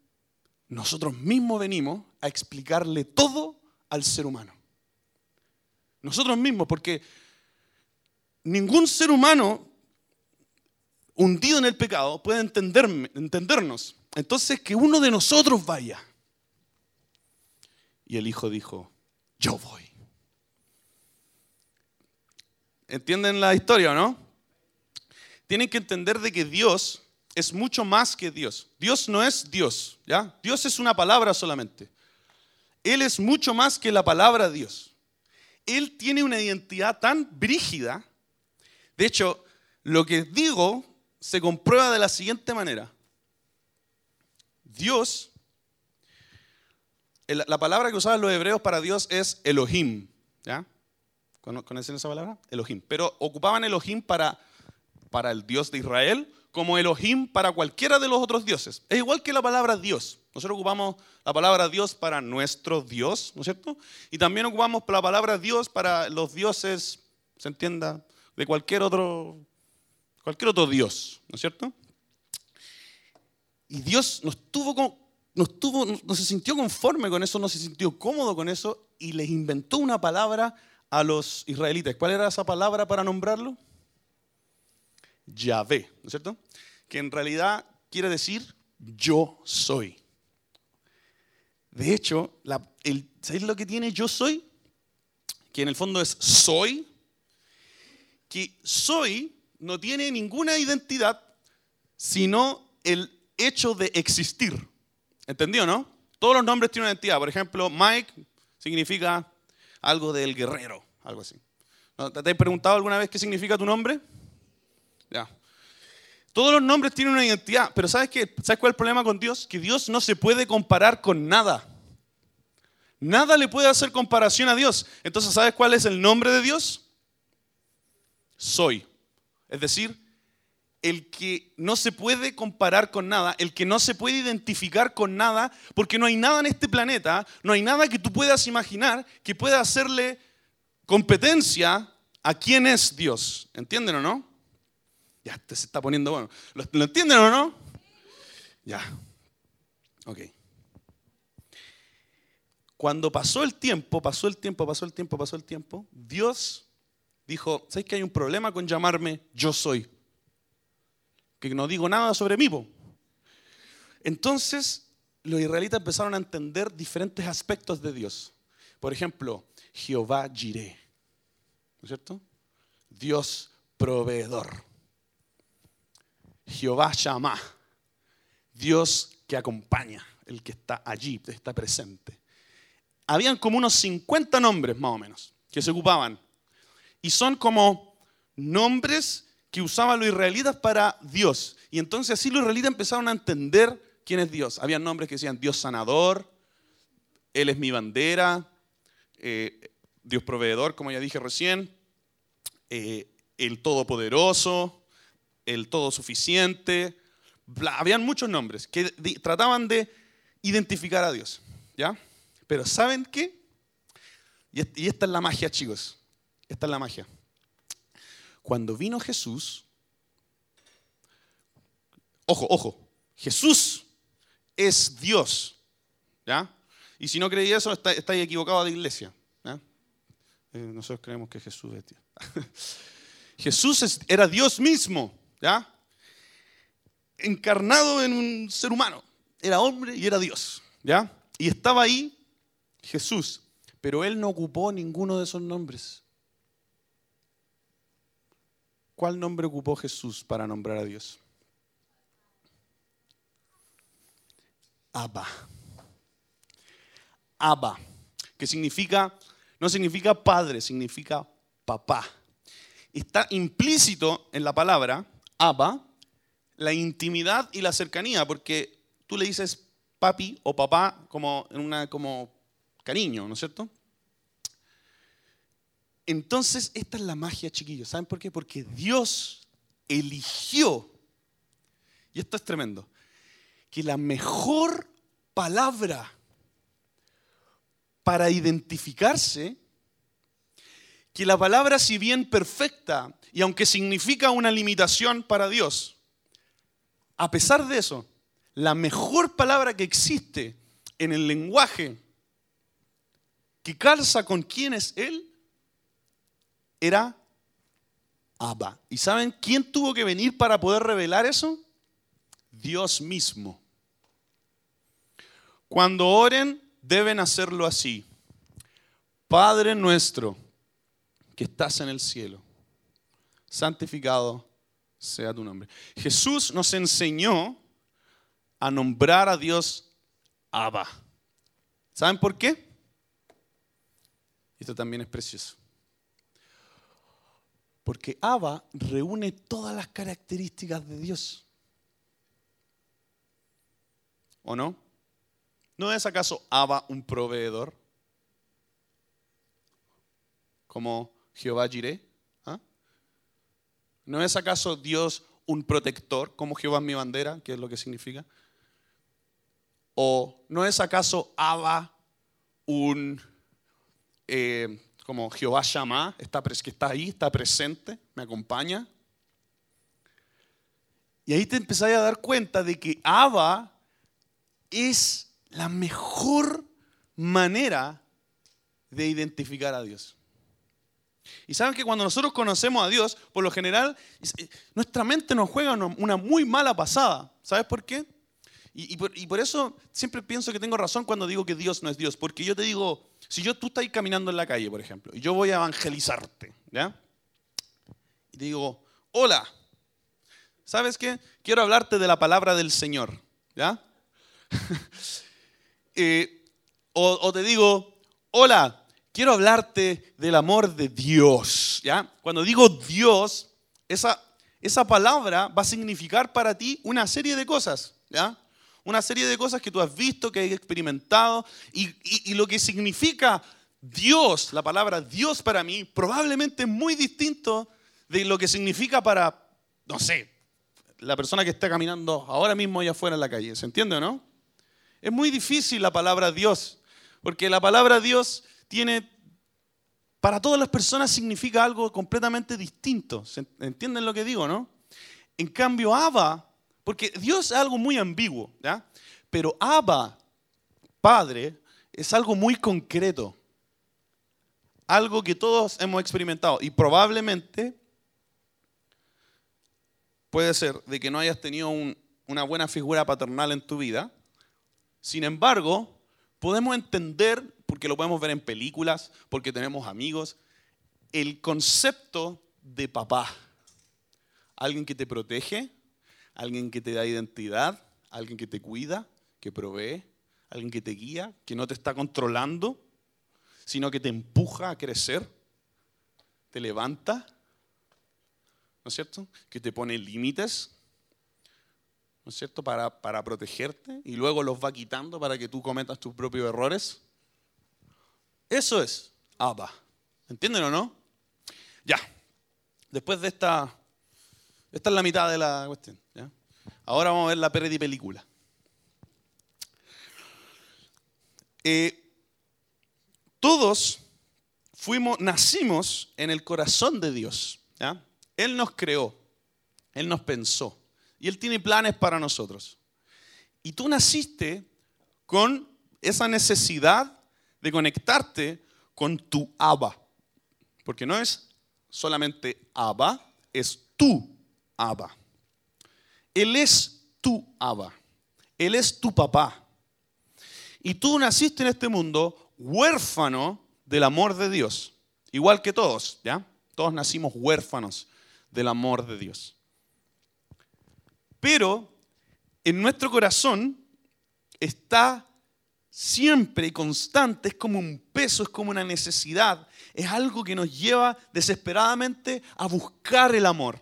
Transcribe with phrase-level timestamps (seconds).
[0.67, 3.59] nosotros mismos venimos a explicarle todo
[3.89, 4.53] al ser humano.
[6.01, 7.01] Nosotros mismos, porque
[8.43, 9.67] ningún ser humano
[11.15, 13.95] hundido en el pecado puede entendernos.
[14.15, 15.99] Entonces, que uno de nosotros vaya
[18.07, 18.91] y el hijo dijo,
[19.37, 19.83] yo voy.
[22.87, 24.17] ¿Entienden la historia o no?
[25.45, 27.03] Tienen que entender de que Dios
[27.35, 28.67] es mucho más que Dios.
[28.79, 30.33] Dios no es Dios, ¿ya?
[30.41, 31.89] Dios es una palabra solamente.
[32.81, 34.95] Él es mucho más que la palabra Dios.
[35.65, 38.05] Él tiene una identidad tan brígida.
[38.95, 39.43] De hecho,
[39.83, 40.85] lo que digo
[41.19, 42.89] se comprueba de la siguiente manera.
[44.63, 45.31] Dios
[47.27, 50.07] la palabra que usaban los hebreos para Dios es Elohim.
[50.43, 50.65] ¿Ya?
[51.41, 52.37] ¿Conocen esa palabra?
[52.51, 52.81] Elohim.
[52.87, 54.39] Pero ocupaban Elohim para,
[55.09, 58.83] para el Dios de Israel como Elohim para cualquiera de los otros dioses.
[58.89, 60.19] Es igual que la palabra Dios.
[60.33, 63.77] Nosotros ocupamos la palabra Dios para nuestro Dios, ¿no es cierto?
[64.11, 66.99] Y también ocupamos la palabra Dios para los dioses,
[67.37, 68.03] se entienda,
[68.35, 69.37] de cualquier otro,
[70.23, 71.71] cualquier otro Dios, ¿no es cierto?
[73.67, 75.06] Y Dios nos tuvo como,
[75.37, 79.77] no, se sintió conforme con eso, no se sintió cómodo con eso y les inventó
[79.77, 80.55] una palabra
[80.89, 81.95] a los israelitas.
[81.95, 83.55] ¿Cuál era esa palabra para nombrarlo?
[85.27, 86.37] Yahvé, ¿no es cierto?
[86.87, 89.97] Que en realidad quiere decir yo soy.
[91.71, 92.39] De hecho,
[92.83, 94.43] el, ¿sabéis lo que tiene yo soy?
[95.51, 96.87] Que en el fondo es soy.
[98.27, 101.21] Que soy no tiene ninguna identidad
[101.97, 104.69] sino el hecho de existir.
[105.27, 105.85] ¿Entendió, no?
[106.19, 107.19] Todos los nombres tienen una identidad.
[107.19, 108.11] Por ejemplo, Mike
[108.57, 109.29] significa
[109.81, 111.35] algo del guerrero, algo así.
[111.95, 113.99] ¿Te has preguntado alguna vez qué significa tu nombre?
[115.09, 115.29] Ya.
[116.31, 118.33] Todos los nombres tienen una identidad, pero ¿sabes, qué?
[118.43, 119.47] ¿sabes cuál es el problema con Dios?
[119.47, 121.67] Que Dios no se puede comparar con nada.
[122.99, 124.85] Nada le puede hacer comparación a Dios.
[125.03, 126.85] Entonces, ¿sabes cuál es el nombre de Dios?
[128.37, 128.85] Soy.
[129.49, 129.99] Es decir,
[130.81, 135.17] el que no se puede comparar con nada, el que no se puede identificar con
[135.17, 139.05] nada, porque no hay nada en este planeta, no hay nada que tú puedas imaginar
[139.23, 140.19] que pueda hacerle
[140.85, 141.91] competencia
[142.23, 143.49] a quién es Dios.
[143.53, 144.27] ¿Entienden o no?
[145.23, 146.29] Ya, te se está poniendo bueno.
[146.53, 147.55] ¿Lo, entienden o no?
[148.63, 148.81] Ya.
[150.05, 150.19] Ok.
[152.77, 156.69] Cuando pasó el tiempo, pasó el tiempo, pasó el tiempo, pasó el tiempo, Dios
[157.25, 159.89] dijo, ¿sabes que hay un problema con llamarme yo soy?
[161.39, 162.49] Que no digo nada sobre mí.
[164.03, 164.87] Entonces,
[165.23, 168.33] los israelitas empezaron a entender diferentes aspectos de Dios.
[168.79, 170.77] Por ejemplo, Jehová Jireh,
[171.81, 172.21] ¿no es cierto?
[172.89, 174.63] Dios proveedor.
[176.47, 177.39] Jehová Shammah,
[178.53, 182.17] Dios que acompaña, el que está allí, está presente.
[183.05, 186.19] Habían como unos 50 nombres más o menos que se ocupaban.
[187.01, 187.95] Y son como
[188.35, 189.26] nombres
[189.57, 191.57] que usaban los israelitas para Dios.
[191.71, 194.59] Y entonces así los israelitas empezaron a entender quién es Dios.
[194.59, 196.31] Habían nombres que decían Dios sanador,
[197.33, 198.47] Él es mi bandera,
[199.17, 199.71] eh,
[200.03, 201.75] Dios proveedor, como ya dije recién,
[202.69, 203.09] eh,
[203.39, 204.85] el todopoderoso,
[205.47, 206.95] el todo suficiente.
[207.65, 208.91] Habían muchos nombres que
[209.23, 209.91] trataban de
[210.43, 211.41] identificar a Dios.
[211.75, 211.97] ¿Ya?
[212.45, 213.41] Pero ¿saben qué?
[214.51, 215.97] Y esta es la magia, chicos.
[216.47, 217.07] Esta es la magia.
[218.47, 219.65] Cuando vino Jesús,
[222.25, 223.85] ojo, ojo, Jesús
[224.55, 225.57] es Dios.
[226.25, 226.49] ¿Ya?
[226.97, 229.13] Y si no creí eso, estáis está equivocado de iglesia.
[229.43, 232.01] Eh, nosotros creemos que Jesús es Dios.
[233.37, 235.13] Jesús era Dios mismo.
[235.41, 235.69] ¿ya?
[237.17, 239.03] Encarnado en un ser humano.
[239.41, 240.61] Era hombre y era Dios.
[240.83, 241.11] ¿ya?
[241.37, 242.17] Y estaba ahí
[242.81, 243.41] Jesús.
[243.81, 246.06] Pero él no ocupó ninguno de esos nombres.
[248.97, 251.19] ¿Cuál nombre ocupó Jesús para nombrar a Dios?
[254.91, 255.27] Abba.
[257.37, 257.77] Abba,
[258.35, 259.13] que significa,
[259.59, 261.27] no significa padre, significa
[261.63, 262.03] papá.
[262.91, 265.05] Está implícito en la palabra
[265.37, 265.79] Abba
[266.55, 269.67] la intimidad y la cercanía, porque tú le dices
[269.99, 272.33] papi o papá como en una como
[272.83, 273.69] cariño, ¿no es cierto?
[276.07, 277.89] Entonces, esta es la magia, chiquillos.
[277.89, 278.31] ¿Saben por qué?
[278.31, 279.45] Porque Dios
[279.89, 280.89] eligió,
[282.13, 282.87] y esto es tremendo,
[283.69, 284.87] que la mejor
[285.33, 286.11] palabra
[288.03, 289.57] para identificarse,
[291.11, 295.97] que la palabra si bien perfecta, y aunque significa una limitación para Dios,
[297.17, 298.07] a pesar de eso,
[298.53, 300.55] la mejor palabra que existe
[300.97, 301.97] en el lenguaje
[303.61, 305.26] que calza con quién es Él,
[306.79, 307.15] era
[308.39, 308.79] Abba.
[308.89, 311.59] ¿Y saben quién tuvo que venir para poder revelar eso?
[312.51, 313.59] Dios mismo.
[315.67, 318.05] Cuando oren, deben hacerlo así.
[319.27, 320.37] Padre nuestro,
[321.35, 322.41] que estás en el cielo,
[323.49, 324.47] santificado
[324.97, 325.67] sea tu nombre.
[325.95, 327.57] Jesús nos enseñó
[328.59, 329.91] a nombrar a Dios
[330.51, 330.87] Abba.
[331.93, 332.67] ¿Saben por qué?
[334.59, 335.55] Esto también es precioso.
[337.87, 341.45] Porque Abba reúne todas las características de Dios.
[344.43, 344.75] ¿O no?
[345.77, 347.73] ¿No es acaso Abba un proveedor?
[350.67, 352.05] Como Jehová Jireh.
[352.45, 352.59] ¿Ah?
[354.03, 357.77] ¿No es acaso Dios un protector, como Jehová es mi bandera, que es lo que
[357.77, 358.25] significa?
[359.95, 361.97] ¿O no es acaso Abba
[362.65, 363.21] un,
[364.27, 364.77] eh,
[365.07, 368.85] como Jehová llama, está, que está ahí, está presente, me acompaña?
[371.25, 373.71] Y ahí te empezás a dar cuenta de que Abba
[374.69, 376.65] es la mejor
[377.15, 378.01] manera
[378.89, 380.17] de identificar a Dios.
[381.47, 383.95] Y saben que cuando nosotros conocemos a Dios, por lo general,
[384.75, 387.31] nuestra mente nos juega una muy mala pasada.
[387.41, 388.05] ¿Sabes por qué?
[388.77, 391.81] Y, y por, y por eso siempre pienso que tengo razón cuando digo que Dios
[391.81, 392.15] no es Dios.
[392.15, 395.19] Porque yo te digo, si yo, tú estás caminando en la calle, por ejemplo, y
[395.19, 396.95] yo voy a evangelizarte, ¿ya?
[398.31, 399.43] Y te digo, hola,
[400.63, 401.19] ¿sabes qué?
[401.41, 403.19] Quiero hablarte de la palabra del Señor,
[403.55, 403.83] ¿ya?
[405.99, 406.45] Eh,
[406.93, 412.13] o, o te digo, hola, quiero hablarte del amor de Dios, ¿ya?
[412.21, 413.49] Cuando digo Dios,
[413.87, 414.23] esa,
[414.61, 418.37] esa palabra va a significar para ti una serie de cosas, ¿ya?
[418.87, 422.57] Una serie de cosas que tú has visto, que has experimentado, y, y- lo que
[422.57, 423.43] significa
[423.81, 427.67] Dios, la palabra Dios para mí, probablemente es muy distinto
[428.07, 429.45] de lo que significa para,
[429.87, 430.31] no sé,
[430.99, 433.57] la persona que está caminando ahora mismo allá afuera en la calle.
[433.57, 434.23] ¿Se entiende o no?
[435.01, 436.79] Es muy difícil la palabra Dios,
[437.21, 439.11] porque la palabra Dios tiene,
[440.21, 443.25] para todas las personas significa algo completamente distinto.
[443.25, 444.69] ¿Se entienden lo que digo, no?
[445.37, 446.46] En cambio, Abba,
[446.87, 448.81] porque Dios es algo muy ambiguo, ¿ya?
[449.29, 450.17] Pero Abba,
[451.01, 451.59] Padre,
[451.91, 453.37] es algo muy concreto.
[454.87, 457.77] Algo que todos hemos experimentado y probablemente
[460.29, 464.09] puede ser de que no hayas tenido un- una buena figura paternal en tu vida.
[465.01, 465.93] Sin embargo,
[466.39, 470.37] podemos entender, porque lo podemos ver en películas, porque tenemos amigos,
[471.11, 473.27] el concepto de papá.
[474.55, 475.69] Alguien que te protege,
[476.37, 479.07] alguien que te da identidad, alguien que te cuida,
[479.39, 480.03] que provee,
[480.51, 482.79] alguien que te guía, que no te está controlando,
[483.65, 485.27] sino que te empuja a crecer,
[486.51, 487.25] te levanta,
[488.85, 489.27] ¿no es cierto?
[489.49, 490.75] Que te pone límites,
[492.23, 492.63] ¿no es cierto?
[492.63, 497.01] Para, para protegerte y luego los va quitando para que tú cometas tus propios errores.
[498.47, 499.73] Eso es Abba.
[500.29, 500.95] ¿Entienden o no?
[501.83, 501.99] Ya.
[502.91, 503.75] Después de esta,
[504.77, 505.99] esta es la mitad de la cuestión.
[506.85, 508.23] Ahora vamos a ver la Peredi película.
[511.63, 512.13] Eh,
[513.39, 513.99] todos
[514.73, 517.59] fuimos, nacimos en el corazón de Dios.
[518.37, 519.19] Él nos creó,
[519.93, 520.79] Él nos pensó
[521.17, 522.77] y Él tiene planes para nosotros.
[523.63, 524.63] Y tú naciste
[525.25, 525.67] con
[526.01, 527.19] esa necesidad
[527.61, 528.63] de conectarte
[528.93, 529.99] con tu Abba.
[530.83, 531.49] Porque no es
[531.89, 534.36] solamente Abba, es tu
[534.77, 535.17] Abba.
[536.33, 537.93] Él es tu Abba.
[538.57, 539.63] Él es tu papá.
[540.81, 544.93] Y tú naciste en este mundo huérfano del amor de Dios.
[545.31, 546.45] Igual que todos, ¿ya?
[546.75, 548.07] Todos nacimos huérfanos
[548.51, 549.55] del amor de Dios.
[551.39, 551.91] Pero
[552.63, 553.79] en nuestro corazón
[554.59, 555.25] está
[555.89, 560.77] siempre y constante, es como un peso, es como una necesidad, es algo que nos
[560.77, 563.81] lleva desesperadamente a buscar el amor.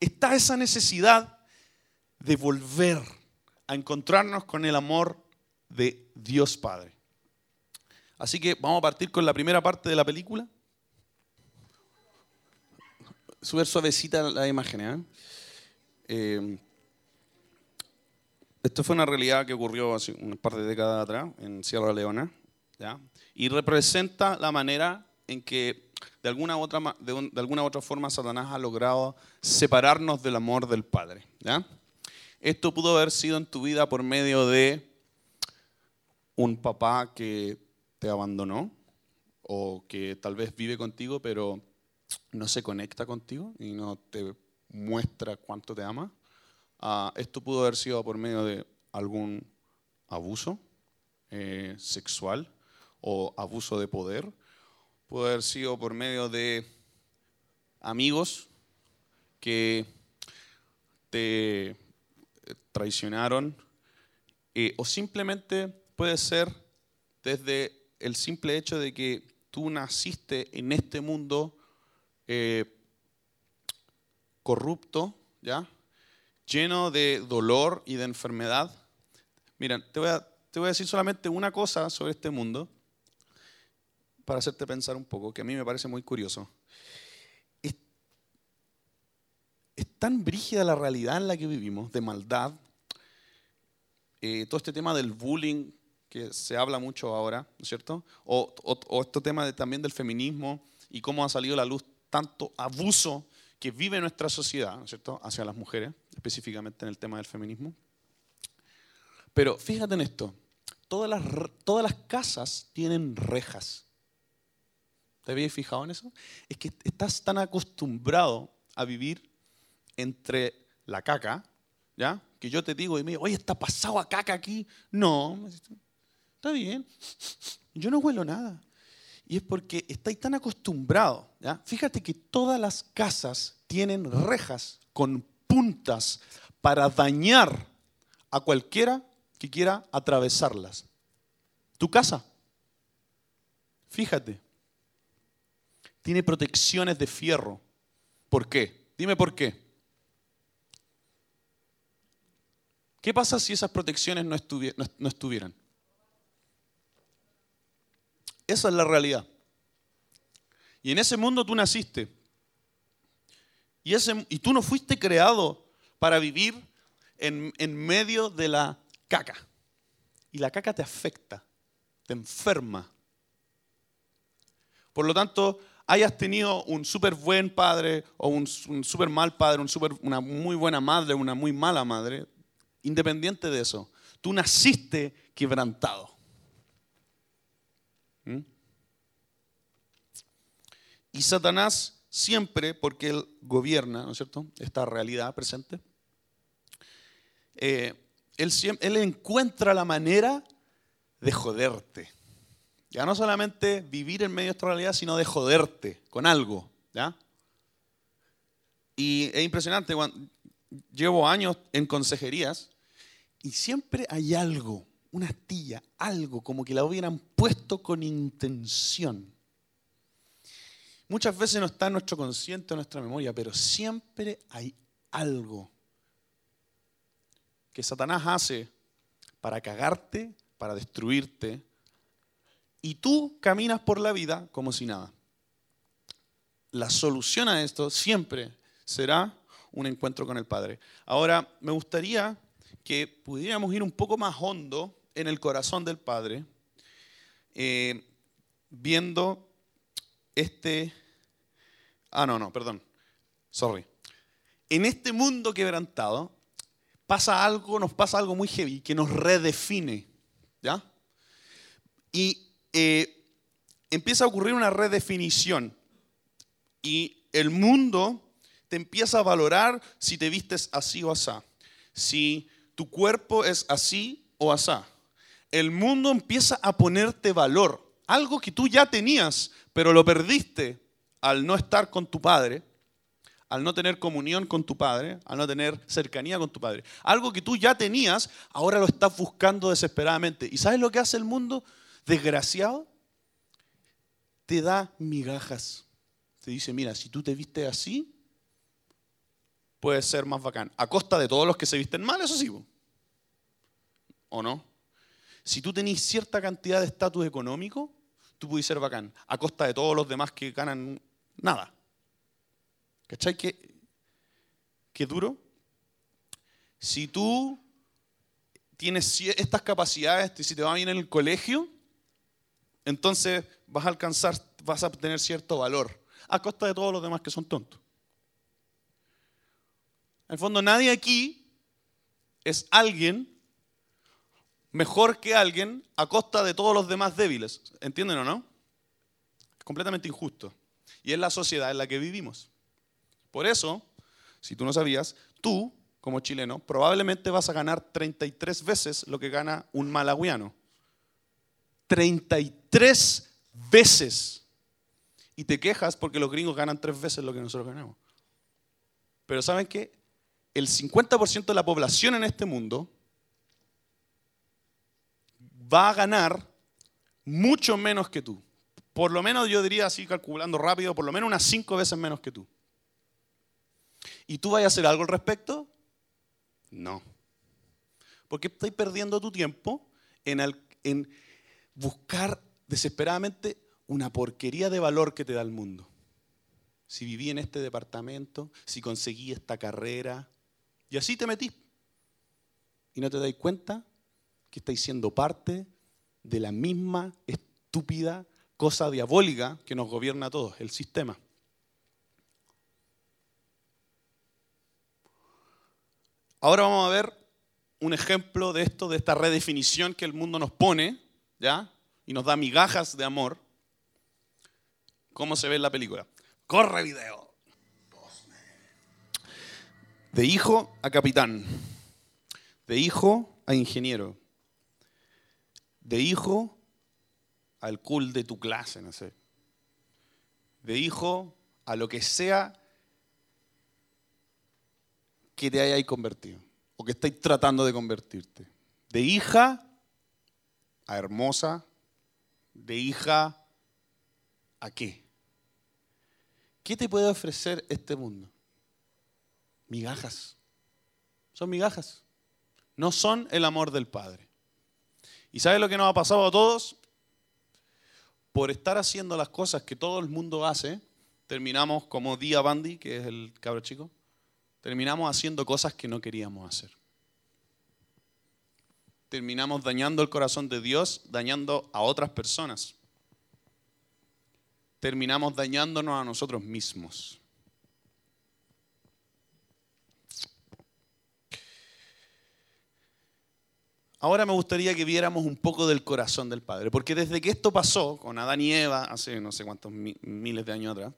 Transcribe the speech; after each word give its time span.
Está 0.00 0.34
esa 0.34 0.56
necesidad 0.56 1.38
de 2.18 2.36
volver 2.36 2.98
a 3.66 3.74
encontrarnos 3.74 4.44
con 4.44 4.64
el 4.64 4.74
amor 4.74 5.16
de 5.68 6.10
Dios 6.14 6.56
Padre. 6.56 6.94
Así 8.18 8.40
que 8.40 8.54
vamos 8.54 8.78
a 8.78 8.82
partir 8.82 9.10
con 9.10 9.24
la 9.24 9.32
primera 9.32 9.62
parte 9.62 9.88
de 9.88 9.96
la 9.96 10.04
película. 10.04 10.48
Súper 13.40 13.66
suavecita 13.66 14.22
la 14.22 14.48
imagen, 14.48 14.80
¿eh? 14.80 15.04
Eh, 16.08 16.58
esto 18.62 18.84
fue 18.84 18.94
una 18.94 19.06
realidad 19.06 19.46
que 19.46 19.54
ocurrió 19.54 19.94
hace 19.94 20.12
un 20.12 20.36
par 20.36 20.54
de 20.54 20.64
décadas 20.64 21.02
atrás 21.02 21.30
en 21.38 21.64
Sierra 21.64 21.94
Leona, 21.94 22.30
¿ya? 22.78 23.00
y 23.34 23.48
representa 23.48 24.36
la 24.36 24.52
manera 24.52 25.06
en 25.26 25.40
que 25.40 25.89
de 26.22 26.28
alguna, 26.28 26.56
otra, 26.58 26.96
de, 27.00 27.12
un- 27.12 27.30
de 27.30 27.40
alguna 27.40 27.62
otra 27.64 27.80
forma 27.80 28.10
Satanás 28.10 28.48
ha 28.52 28.58
logrado 28.58 29.16
separarnos 29.40 30.22
del 30.22 30.36
amor 30.36 30.68
del 30.68 30.84
Padre. 30.84 31.24
¿ya? 31.40 31.66
Esto 32.40 32.72
pudo 32.74 32.96
haber 32.96 33.10
sido 33.10 33.36
en 33.36 33.46
tu 33.46 33.62
vida 33.62 33.88
por 33.88 34.02
medio 34.02 34.46
de 34.46 34.86
un 36.36 36.56
papá 36.56 37.12
que 37.14 37.58
te 37.98 38.08
abandonó 38.08 38.70
o 39.42 39.84
que 39.88 40.16
tal 40.16 40.34
vez 40.36 40.54
vive 40.54 40.78
contigo 40.78 41.20
pero 41.20 41.60
no 42.32 42.48
se 42.48 42.62
conecta 42.62 43.04
contigo 43.06 43.52
y 43.58 43.72
no 43.72 43.96
te 43.96 44.34
muestra 44.68 45.36
cuánto 45.36 45.74
te 45.74 45.82
ama. 45.82 46.12
Ah, 46.78 47.12
esto 47.16 47.40
pudo 47.40 47.60
haber 47.62 47.76
sido 47.76 48.02
por 48.02 48.16
medio 48.16 48.44
de 48.44 48.66
algún 48.92 49.46
abuso 50.08 50.58
eh, 51.30 51.74
sexual 51.78 52.52
o 53.00 53.34
abuso 53.36 53.78
de 53.78 53.86
poder. 53.88 54.32
Pudo 55.10 55.26
haber 55.26 55.42
sido 55.42 55.76
por 55.76 55.92
medio 55.92 56.28
de 56.28 56.64
amigos 57.80 58.46
que 59.40 59.84
te 61.10 61.74
traicionaron 62.70 63.56
eh, 64.54 64.72
o 64.76 64.84
simplemente 64.84 65.66
puede 65.96 66.16
ser 66.16 66.54
desde 67.24 67.72
el 67.98 68.14
simple 68.14 68.56
hecho 68.56 68.78
de 68.78 68.94
que 68.94 69.26
tú 69.50 69.68
naciste 69.68 70.56
en 70.56 70.70
este 70.70 71.00
mundo 71.00 71.56
eh, 72.28 72.72
corrupto, 74.44 75.18
¿ya? 75.42 75.68
lleno 76.46 76.92
de 76.92 77.18
dolor 77.28 77.82
y 77.84 77.96
de 77.96 78.04
enfermedad. 78.04 78.72
Mira, 79.58 79.84
te 79.90 79.98
voy, 79.98 80.10
a, 80.10 80.20
te 80.52 80.60
voy 80.60 80.68
a 80.68 80.68
decir 80.68 80.86
solamente 80.86 81.28
una 81.28 81.50
cosa 81.50 81.90
sobre 81.90 82.12
este 82.12 82.30
mundo 82.30 82.68
para 84.30 84.38
hacerte 84.38 84.64
pensar 84.64 84.94
un 84.94 85.04
poco, 85.04 85.34
que 85.34 85.40
a 85.40 85.44
mí 85.44 85.56
me 85.56 85.64
parece 85.64 85.88
muy 85.88 86.04
curioso. 86.04 86.48
Es, 87.60 87.74
es 89.74 89.86
tan 89.98 90.24
brígida 90.24 90.62
la 90.62 90.76
realidad 90.76 91.16
en 91.16 91.26
la 91.26 91.36
que 91.36 91.48
vivimos, 91.48 91.90
de 91.90 92.00
maldad, 92.00 92.52
eh, 94.20 94.46
todo 94.46 94.58
este 94.58 94.72
tema 94.72 94.94
del 94.94 95.10
bullying 95.10 95.72
que 96.08 96.32
se 96.32 96.56
habla 96.56 96.78
mucho 96.78 97.12
ahora, 97.12 97.40
¿no 97.40 97.62
es 97.62 97.68
cierto? 97.68 98.04
O, 98.24 98.54
o, 98.62 99.02
este 99.02 99.20
tema 99.20 99.50
también 99.50 99.82
del 99.82 99.90
feminismo 99.90 100.64
y 100.90 101.00
cómo 101.00 101.24
ha 101.24 101.28
salido 101.28 101.54
a 101.54 101.56
la 101.56 101.64
luz 101.64 101.84
tanto 102.08 102.52
abuso 102.56 103.26
que 103.58 103.72
vive 103.72 104.00
nuestra 104.00 104.28
sociedad, 104.28 104.76
¿no 104.76 104.84
es 104.84 104.90
cierto?, 104.90 105.18
hacia 105.24 105.44
las 105.44 105.56
mujeres, 105.56 105.92
específicamente 106.14 106.84
en 106.84 106.90
el 106.90 106.98
tema 106.98 107.16
del 107.16 107.26
feminismo. 107.26 107.74
Pero 109.34 109.58
fíjate 109.58 109.94
en 109.94 110.02
esto, 110.02 110.32
todas 110.86 111.10
las, 111.10 111.20
todas 111.64 111.82
las 111.82 111.94
casas 112.06 112.68
tienen 112.72 113.16
rejas. 113.16 113.89
¿Te 115.24 115.32
habías 115.32 115.52
fijado 115.52 115.84
en 115.84 115.90
eso? 115.90 116.12
Es 116.48 116.56
que 116.56 116.72
estás 116.84 117.22
tan 117.22 117.38
acostumbrado 117.38 118.50
a 118.74 118.84
vivir 118.84 119.30
entre 119.96 120.66
la 120.86 121.02
caca, 121.02 121.44
¿ya? 121.96 122.20
Que 122.38 122.48
yo 122.48 122.64
te 122.64 122.74
digo 122.74 122.98
y 122.98 123.04
me 123.04 123.12
digo, 123.12 123.24
oye, 123.24 123.34
¿está 123.34 123.58
pasado 123.58 123.98
a 123.98 124.08
caca 124.08 124.32
aquí? 124.32 124.66
No, 124.90 125.46
está 126.36 126.52
bien. 126.52 126.86
Yo 127.74 127.90
no 127.90 127.98
huelo 127.98 128.24
nada. 128.24 128.60
Y 129.26 129.36
es 129.36 129.42
porque 129.42 129.84
estáis 129.88 130.18
tan 130.18 130.34
acostumbrados. 130.34 131.26
Fíjate 131.64 132.02
que 132.02 132.14
todas 132.14 132.58
las 132.58 132.82
casas 132.82 133.56
tienen 133.66 134.10
rejas 134.10 134.80
con 134.92 135.24
puntas 135.46 136.20
para 136.60 136.88
dañar 136.88 137.66
a 138.30 138.40
cualquiera 138.40 139.04
que 139.38 139.48
quiera 139.48 139.86
atravesarlas. 139.92 140.86
Tu 141.78 141.88
casa, 141.90 142.24
fíjate, 143.88 144.40
tiene 146.02 146.22
protecciones 146.22 146.98
de 146.98 147.06
fierro. 147.06 147.60
¿Por 148.28 148.48
qué? 148.48 148.92
Dime 148.96 149.16
por 149.16 149.34
qué. 149.34 149.70
¿Qué 153.00 153.14
pasa 153.14 153.40
si 153.40 153.52
esas 153.52 153.70
protecciones 153.70 154.24
no, 154.24 154.34
estuvieran? 154.34 155.54
Esa 158.46 158.68
es 158.68 158.74
la 158.74 158.84
realidad. 158.84 159.26
Y 160.82 160.92
en 160.92 160.98
ese 160.98 161.16
mundo 161.16 161.44
tú 161.44 161.54
naciste. 161.54 162.08
Y, 163.82 164.38
tú 164.38 164.52
no 164.52 164.60
fuiste 164.60 164.98
creado 164.98 165.66
para 165.98 166.18
vivir 166.18 166.54
en 167.16 167.76
medio 167.76 168.28
de 168.28 168.48
la 168.48 168.78
caca. 169.08 169.34
Y 170.32 170.38
la 170.38 170.50
caca 170.50 170.74
te 170.74 170.82
afecta, 170.82 171.44
te 172.06 172.12
enferma. 172.12 172.90
Por 174.92 175.06
lo 175.06 175.14
tanto, 175.14 175.60
hayas 175.90 176.16
tenido 176.16 176.62
un 176.64 176.84
súper 176.84 177.16
buen 177.16 177.50
padre 177.50 178.04
o 178.16 178.28
un, 178.28 178.46
súper 178.46 179.08
mal 179.08 179.36
padre, 179.36 179.60
un 179.60 179.98
una 180.02 180.20
muy 180.20 180.54
buena 180.54 180.80
madre, 180.80 181.14
una 181.14 181.34
muy 181.34 181.52
mala 181.52 181.84
madre, 181.84 182.28
independiente 182.82 183.50
de 183.50 183.60
eso, 183.60 183.90
tú 184.20 184.32
naciste 184.32 185.12
quebrantado. 185.34 186.16
¿Mm? 188.24 188.38
Y 191.10 191.22
Satanás 191.22 192.04
siempre, 192.08 192.72
porque 192.72 193.08
él 193.08 193.28
gobierna, 193.42 194.04
¿no 194.04 194.12
es 194.12 194.16
cierto?, 194.16 194.46
esta 194.60 194.84
realidad 194.84 195.34
presente, 195.34 195.80
eh, 197.56 197.94
él, 198.36 198.52
él 198.80 198.96
encuentra 198.96 199.74
la 199.74 199.84
manera 199.84 200.44
de 201.20 201.32
joderte. 201.32 202.19
Ya 202.90 203.06
no 203.06 203.14
solamente 203.14 203.80
vivir 203.80 204.22
en 204.22 204.32
medio 204.32 204.48
de 204.48 204.52
esta 204.52 204.66
realidad, 204.66 204.92
sino 204.92 205.16
de 205.16 205.24
joderte 205.24 206.00
con 206.10 206.26
algo. 206.26 206.68
¿ya? 206.92 207.16
Y 208.96 209.30
es 209.32 209.44
impresionante, 209.44 209.94
llevo 210.92 211.26
años 211.28 211.56
en 211.72 211.86
consejerías 211.86 212.70
y 213.42 213.52
siempre 213.52 214.06
hay 214.10 214.34
algo, 214.34 214.86
una 215.12 215.26
astilla, 215.26 215.82
algo 215.98 216.42
como 216.42 216.64
que 216.64 216.74
la 216.74 216.84
hubieran 216.84 217.18
puesto 217.18 217.78
con 217.78 218.02
intención. 218.02 219.32
Muchas 221.08 221.36
veces 221.36 221.60
no 221.60 221.66
está 221.66 221.86
en 221.86 221.94
nuestro 221.94 222.16
consciente 222.16 222.74
o 222.74 222.76
nuestra 222.76 223.00
memoria, 223.00 223.32
pero 223.32 223.52
siempre 223.52 224.40
hay 224.50 224.74
algo 225.10 225.70
que 227.72 227.82
Satanás 227.82 228.22
hace 228.26 228.68
para 229.40 229.60
cagarte, 229.60 230.34
para 230.58 230.74
destruirte, 230.74 231.64
y 232.82 232.96
tú 232.96 233.38
caminas 233.40 233.80
por 233.80 234.00
la 234.00 234.12
vida 234.12 234.48
como 234.52 234.72
si 234.72 234.86
nada. 234.86 235.12
La 236.72 236.88
solución 236.88 237.48
a 237.48 237.62
esto 237.62 237.90
siempre 237.90 238.52
será 238.84 239.36
un 239.72 239.86
encuentro 239.86 240.26
con 240.26 240.36
el 240.36 240.46
Padre. 240.46 240.78
Ahora, 241.04 241.48
me 241.60 241.72
gustaría 241.72 242.38
que 242.84 243.06
pudiéramos 243.06 243.72
ir 243.74 243.82
un 243.82 243.90
poco 243.90 244.16
más 244.16 244.36
hondo 244.38 244.96
en 245.14 245.26
el 245.26 245.40
corazón 245.40 245.84
del 245.84 245.98
Padre, 245.98 246.44
eh, 247.54 248.04
viendo 248.70 249.48
este... 250.34 250.92
Ah, 252.10 252.26
no, 252.26 252.38
no, 252.38 252.52
perdón. 252.52 252.82
Sorry. 253.50 253.84
En 254.68 254.86
este 254.86 255.12
mundo 255.12 255.52
quebrantado 255.52 256.32
pasa 257.06 257.44
algo, 257.44 257.78
nos 257.78 257.92
pasa 257.92 258.18
algo 258.18 258.36
muy 258.36 258.48
heavy 258.48 258.80
que 258.80 258.94
nos 258.94 259.10
redefine. 259.10 260.06
¿Ya? 260.62 260.82
Y 262.12 262.49
eh, 262.72 263.24
empieza 263.90 264.24
a 264.24 264.28
ocurrir 264.28 264.54
una 264.54 264.70
redefinición 264.70 265.76
y 266.82 267.26
el 267.32 267.50
mundo 267.50 268.22
te 268.68 268.76
empieza 268.76 269.18
a 269.18 269.22
valorar 269.22 269.80
si 269.98 270.16
te 270.16 270.30
vistes 270.30 270.68
así 270.72 271.02
o 271.02 271.10
asá, 271.10 271.42
si 271.92 272.48
tu 272.74 272.88
cuerpo 272.88 273.44
es 273.44 273.66
así 273.68 274.30
o 274.38 274.52
asá. 274.52 274.86
El 275.50 275.70
mundo 275.72 276.10
empieza 276.10 276.58
a 276.62 276.76
ponerte 276.76 277.32
valor, 277.32 277.94
algo 278.06 278.40
que 278.40 278.52
tú 278.52 278.68
ya 278.68 278.86
tenías, 278.86 279.50
pero 279.72 279.92
lo 279.92 280.04
perdiste 280.04 280.80
al 281.20 281.44
no 281.44 281.56
estar 281.56 281.90
con 281.90 282.06
tu 282.06 282.20
padre, 282.20 282.62
al 283.48 283.64
no 283.64 283.74
tener 283.74 283.98
comunión 283.98 284.46
con 284.46 284.62
tu 284.62 284.76
padre, 284.76 285.18
al 285.24 285.36
no 285.36 285.46
tener 285.46 285.78
cercanía 285.86 286.38
con 286.38 286.48
tu 286.48 286.60
padre. 286.60 286.84
Algo 287.02 287.32
que 287.32 287.42
tú 287.42 287.56
ya 287.56 287.76
tenías, 287.76 288.30
ahora 288.52 288.78
lo 288.78 288.86
estás 288.86 289.16
buscando 289.16 289.70
desesperadamente. 289.70 290.48
¿Y 290.50 290.56
sabes 290.56 290.78
lo 290.78 290.90
que 290.90 291.00
hace 291.00 291.16
el 291.16 291.24
mundo? 291.24 291.64
Desgraciado, 292.06 292.86
te 294.46 294.62
da 294.62 294.92
migajas. 294.98 295.86
Te 296.40 296.50
dice, 296.50 296.72
mira, 296.72 296.94
si 296.94 297.08
tú 297.08 297.22
te 297.22 297.34
vistes 297.34 297.68
así, 297.68 298.14
puedes 299.78 300.04
ser 300.06 300.26
más 300.26 300.42
bacán. 300.42 300.72
A 300.76 300.86
costa 300.86 301.18
de 301.18 301.28
todos 301.28 301.46
los 301.46 301.56
que 301.56 301.66
se 301.66 301.78
visten 301.78 302.02
mal, 302.02 302.20
eso 302.20 302.36
sí. 302.36 302.50
¿O 304.28 304.42
no? 304.42 304.64
Si 305.44 305.62
tú 305.62 305.72
tenés 305.72 306.00
cierta 306.00 306.40
cantidad 306.40 306.80
de 306.80 306.86
estatus 306.86 307.26
económico, 307.26 307.92
tú 308.38 308.48
puedes 308.48 308.66
ser 308.66 308.78
bacán. 308.78 309.12
A 309.26 309.38
costa 309.38 309.66
de 309.66 309.74
todos 309.74 309.96
los 309.96 310.08
demás 310.08 310.32
que 310.32 310.50
ganan 310.52 311.00
nada. 311.36 311.72
¿Cachai? 313.06 313.36
¿Qué, 313.36 313.80
qué 314.92 315.06
duro? 315.06 315.36
Si 316.78 317.08
tú 317.08 317.62
tienes 318.76 319.20
estas 319.20 319.62
capacidades, 319.62 320.46
si 320.46 320.54
te 320.54 320.62
va 320.62 320.74
bien 320.74 320.88
en 320.88 320.96
el 320.96 321.08
colegio, 321.08 321.68
entonces 322.84 323.44
vas 323.66 323.86
a 323.86 323.88
alcanzar, 323.88 324.34
vas 324.64 324.82
a 324.82 324.88
obtener 324.88 325.20
cierto 325.20 325.58
valor, 325.58 326.04
a 326.28 326.40
costa 326.40 326.66
de 326.66 326.74
todos 326.74 326.92
los 326.92 327.02
demás 327.02 327.20
que 327.20 327.30
son 327.30 327.44
tontos. 327.44 327.80
En 330.28 330.34
el 330.34 330.38
fondo, 330.38 330.62
nadie 330.62 330.90
aquí 330.90 331.44
es 332.44 332.66
alguien 332.70 333.28
mejor 334.72 335.18
que 335.18 335.34
alguien 335.34 335.84
a 335.96 336.06
costa 336.06 336.44
de 336.44 336.54
todos 336.54 336.74
los 336.74 336.88
demás 336.88 337.16
débiles. 337.16 337.62
¿Entienden 337.80 338.18
o 338.18 338.24
no? 338.24 338.44
Es 339.58 339.64
completamente 339.64 340.08
injusto. 340.08 340.54
Y 341.02 341.12
es 341.12 341.18
la 341.18 341.30
sociedad 341.30 341.70
en 341.70 341.78
la 341.78 341.86
que 341.86 341.98
vivimos. 341.98 342.50
Por 343.30 343.46
eso, 343.46 343.82
si 344.40 344.56
tú 344.56 344.64
no 344.64 344.72
sabías, 344.72 345.16
tú, 345.40 345.74
como 346.00 346.20
chileno, 346.20 346.58
probablemente 346.58 347.30
vas 347.30 347.48
a 347.48 347.52
ganar 347.52 347.80
33 347.92 348.64
veces 348.64 349.06
lo 349.08 349.18
que 349.18 349.30
gana 349.30 349.66
un 349.72 349.90
malagüiano. 349.90 350.54
33 351.88 352.52
veces. 353.70 354.46
Y 355.36 355.44
te 355.44 355.58
quejas 355.58 355.96
porque 355.96 356.18
los 356.18 356.30
gringos 356.30 356.56
ganan 356.56 356.80
tres 356.80 357.00
veces 357.00 357.24
lo 357.24 357.32
que 357.32 357.40
nosotros 357.40 357.66
ganamos. 357.66 357.96
Pero 359.26 359.42
¿saben 359.42 359.66
qué? 359.66 359.92
El 360.52 360.66
50% 360.66 361.46
de 361.46 361.54
la 361.54 361.64
población 361.64 362.14
en 362.16 362.24
este 362.24 362.44
mundo 362.44 362.90
va 365.72 365.90
a 365.90 365.94
ganar 365.94 366.46
mucho 367.24 367.76
menos 367.76 368.10
que 368.10 368.22
tú. 368.22 368.42
Por 368.92 369.12
lo 369.12 369.22
menos 369.22 369.48
yo 369.48 369.62
diría 369.62 369.86
así, 369.86 370.06
calculando 370.06 370.58
rápido, 370.58 370.94
por 370.94 371.04
lo 371.04 371.12
menos 371.12 371.28
unas 371.28 371.44
cinco 371.44 371.76
veces 371.76 371.96
menos 371.96 372.20
que 372.20 372.32
tú. 372.32 372.46
¿Y 374.26 374.38
tú 374.38 374.50
vas 374.50 374.64
a 374.64 374.66
hacer 374.66 374.86
algo 374.86 375.02
al 375.02 375.08
respecto? 375.08 375.68
No. 376.70 377.02
Porque 378.28 378.48
estás 378.48 378.70
perdiendo 378.72 379.20
tu 379.20 379.30
tiempo 379.30 379.88
en, 380.24 380.40
en 380.82 381.08
buscar 381.74 382.42
desesperadamente 382.70 383.60
una 383.88 384.12
porquería 384.12 384.70
de 384.70 384.78
valor 384.78 385.12
que 385.12 385.24
te 385.24 385.32
da 385.32 385.42
el 385.42 385.50
mundo. 385.50 385.88
Si 386.86 387.04
viví 387.04 387.28
en 387.28 387.38
este 387.38 387.58
departamento, 387.58 388.52
si 388.64 388.80
conseguí 388.80 389.32
esta 389.32 389.58
carrera, 389.58 390.30
y 390.88 390.96
así 390.96 391.16
te 391.16 391.26
metí. 391.26 391.50
Y 392.94 393.00
no 393.00 393.10
te 393.10 393.18
dais 393.18 393.34
cuenta 393.34 393.84
que 394.50 394.60
estáis 394.60 394.80
siendo 394.80 395.12
parte 395.12 395.66
de 396.22 396.38
la 396.38 396.52
misma 396.52 397.12
estúpida 397.26 398.24
cosa 398.56 398.88
diabólica 398.88 399.58
que 399.64 399.74
nos 399.74 399.88
gobierna 399.88 400.26
a 400.26 400.30
todos, 400.30 400.60
el 400.60 400.70
sistema. 400.70 401.18
Ahora 406.40 406.62
vamos 406.62 406.86
a 406.86 406.90
ver 406.90 407.28
un 407.80 407.92
ejemplo 407.94 408.52
de 408.52 408.62
esto, 408.62 408.88
de 408.88 408.96
esta 408.96 409.16
redefinición 409.16 409.92
que 409.92 410.04
el 410.04 410.12
mundo 410.12 410.38
nos 410.38 410.52
pone 410.52 411.00
¿ya? 411.40 411.72
Y 412.06 412.12
nos 412.12 412.24
da 412.24 412.36
migajas 412.36 412.96
de 412.96 413.04
amor. 413.04 413.38
¿Cómo 415.12 415.36
se 415.36 415.48
ve 415.48 415.56
en 415.56 415.62
la 415.62 415.70
película? 415.70 416.06
Corre 416.46 416.82
video. 416.82 417.32
De 420.12 420.24
hijo 420.24 420.76
a 420.82 420.90
capitán. 420.90 421.44
de 422.66 422.78
hijo 422.78 423.42
a 423.46 423.54
ingeniero, 423.56 424.16
de 425.80 425.98
hijo 425.98 426.56
al 427.58 427.80
cool 427.80 428.12
de 428.12 428.22
tu 428.22 428.38
clase, 428.38 428.80
no 428.80 428.92
sé, 428.92 429.12
de 430.62 430.78
hijo 430.78 431.36
a 431.64 431.74
lo 431.74 431.88
que 431.88 432.00
sea 432.00 432.52
que 435.34 435.50
te 435.50 435.60
hayáis 435.60 435.84
convertido 435.84 436.40
o 436.76 436.84
que 436.84 436.92
estáis 436.92 437.20
tratando 437.20 437.64
de 437.64 437.72
convertirte. 437.72 438.48
De 438.88 439.00
hija 439.00 439.66
a 440.86 440.96
hermosa, 440.96 441.66
de 442.54 442.76
hija 442.76 443.44
a 444.60 444.70
qué? 444.70 445.04
¿Qué 446.62 446.76
te 446.76 446.88
puede 446.88 447.08
ofrecer 447.08 447.64
este 447.68 447.96
mundo? 447.96 448.30
Migajas. 449.66 450.36
Son 451.32 451.48
migajas. 451.48 452.02
No 452.76 452.92
son 452.92 453.28
el 453.30 453.44
amor 453.44 453.70
del 453.70 453.86
Padre. 453.86 454.28
¿Y 455.32 455.40
sabes 455.40 455.60
lo 455.60 455.68
que 455.68 455.76
nos 455.76 455.88
ha 455.88 455.94
pasado 455.94 456.26
a 456.26 456.30
todos? 456.30 456.76
Por 458.32 458.50
estar 458.50 458.78
haciendo 458.78 459.16
las 459.16 459.28
cosas 459.28 459.62
que 459.62 459.76
todo 459.76 459.98
el 459.98 460.08
mundo 460.08 460.46
hace, 460.46 460.80
terminamos 461.26 461.86
como 461.86 462.16
Dia 462.16 462.40
Bandy, 462.40 462.78
que 462.78 462.98
es 462.98 463.06
el 463.06 463.32
cabro 463.40 463.60
chico, 463.60 463.90
terminamos 464.60 465.08
haciendo 465.08 465.44
cosas 465.46 465.74
que 465.74 465.88
no 465.88 466.00
queríamos 466.00 466.48
hacer. 466.48 466.79
Terminamos 469.10 469.64
dañando 469.64 470.02
el 470.02 470.08
corazón 470.08 470.48
de 470.48 470.60
Dios, 470.60 471.02
dañando 471.10 471.68
a 471.72 471.80
otras 471.80 472.10
personas. 472.10 472.76
Terminamos 474.78 475.34
dañándonos 475.34 476.00
a 476.00 476.04
nosotros 476.04 476.40
mismos. 476.44 477.20
Ahora 483.98 484.24
me 484.24 484.32
gustaría 484.32 484.76
que 484.76 484.84
viéramos 484.84 485.26
un 485.26 485.36
poco 485.36 485.66
del 485.66 485.82
corazón 485.82 486.30
del 486.30 486.40
Padre, 486.40 486.70
porque 486.70 486.94
desde 486.94 487.20
que 487.20 487.30
esto 487.30 487.50
pasó 487.50 487.96
con 487.98 488.16
Adán 488.16 488.40
y 488.40 488.52
Eva, 488.52 488.84
hace 488.84 489.20
no 489.20 489.32
sé 489.32 489.44
cuántos 489.44 489.72
miles 489.72 490.46
de 490.46 490.52
años 490.52 490.76
atrás, 490.76 490.94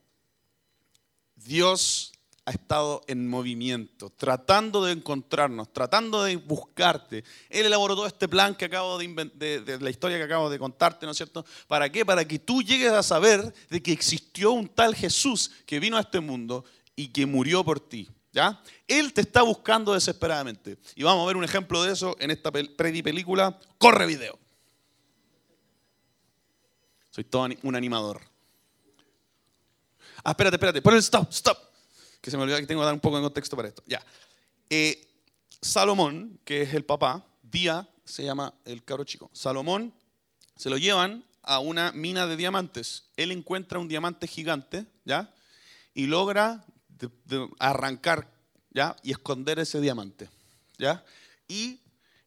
Dios 1.34 2.12
ha 2.44 2.50
estado 2.50 3.02
en 3.06 3.28
movimiento, 3.28 4.10
tratando 4.10 4.84
de 4.84 4.92
encontrarnos, 4.92 5.72
tratando 5.72 6.24
de 6.24 6.36
buscarte. 6.36 7.24
Él 7.48 7.66
elaboró 7.66 7.94
todo 7.94 8.06
este 8.06 8.28
plan 8.28 8.54
que 8.56 8.64
acabo 8.64 8.98
de, 8.98 9.62
de, 9.64 9.78
la 9.80 9.90
historia 9.90 10.18
que 10.18 10.24
acabo 10.24 10.50
de 10.50 10.58
contarte, 10.58 11.06
¿no 11.06 11.12
es 11.12 11.16
cierto? 11.16 11.44
¿Para 11.68 11.90
qué? 11.90 12.04
Para 12.04 12.26
que 12.26 12.38
tú 12.38 12.62
llegues 12.62 12.90
a 12.92 13.02
saber 13.02 13.54
de 13.70 13.82
que 13.82 13.92
existió 13.92 14.52
un 14.52 14.68
tal 14.68 14.94
Jesús 14.94 15.52
que 15.66 15.78
vino 15.78 15.96
a 15.96 16.00
este 16.00 16.18
mundo 16.18 16.64
y 16.96 17.08
que 17.08 17.26
murió 17.26 17.64
por 17.64 17.78
ti. 17.78 18.08
¿Ya? 18.32 18.62
Él 18.88 19.12
te 19.12 19.20
está 19.20 19.42
buscando 19.42 19.92
desesperadamente. 19.92 20.78
Y 20.96 21.02
vamos 21.02 21.22
a 21.22 21.26
ver 21.26 21.36
un 21.36 21.44
ejemplo 21.44 21.82
de 21.82 21.92
eso 21.92 22.16
en 22.18 22.30
esta 22.30 22.50
predi 22.50 23.02
película. 23.02 23.58
Corre 23.76 24.06
video. 24.06 24.38
Soy 27.10 27.24
todo 27.24 27.46
un 27.62 27.76
animador. 27.76 28.22
Ah, 30.24 30.30
espérate, 30.30 30.56
espérate. 30.56 30.80
Pon 30.80 30.94
el 30.94 31.00
stop, 31.00 31.30
stop. 31.30 31.71
Que 32.22 32.30
se 32.30 32.38
me 32.38 32.44
olvidó 32.44 32.56
que 32.58 32.66
tengo 32.66 32.80
que 32.80 32.86
dar 32.86 32.94
un 32.94 33.00
poco 33.00 33.16
de 33.16 33.22
contexto 33.22 33.54
para 33.54 33.68
esto. 33.68 33.82
Ya. 33.86 34.02
Eh, 34.70 35.06
Salomón, 35.60 36.40
que 36.44 36.62
es 36.62 36.72
el 36.72 36.86
papá, 36.86 37.26
Día 37.42 37.86
se 38.06 38.24
llama 38.24 38.54
el 38.64 38.82
cabro 38.82 39.04
chico. 39.04 39.30
Salomón 39.34 39.92
se 40.56 40.70
lo 40.70 40.78
llevan 40.78 41.24
a 41.42 41.58
una 41.58 41.92
mina 41.92 42.26
de 42.26 42.36
diamantes. 42.36 43.10
Él 43.16 43.32
encuentra 43.32 43.78
un 43.78 43.88
diamante 43.88 44.26
gigante, 44.26 44.86
¿ya? 45.04 45.34
Y 45.92 46.06
logra 46.06 46.64
arrancar 47.58 48.30
¿ya? 48.70 48.96
y 49.02 49.10
esconder 49.10 49.58
ese 49.58 49.80
diamante. 49.80 50.30
¿ya? 50.78 51.04
Y 51.48 51.80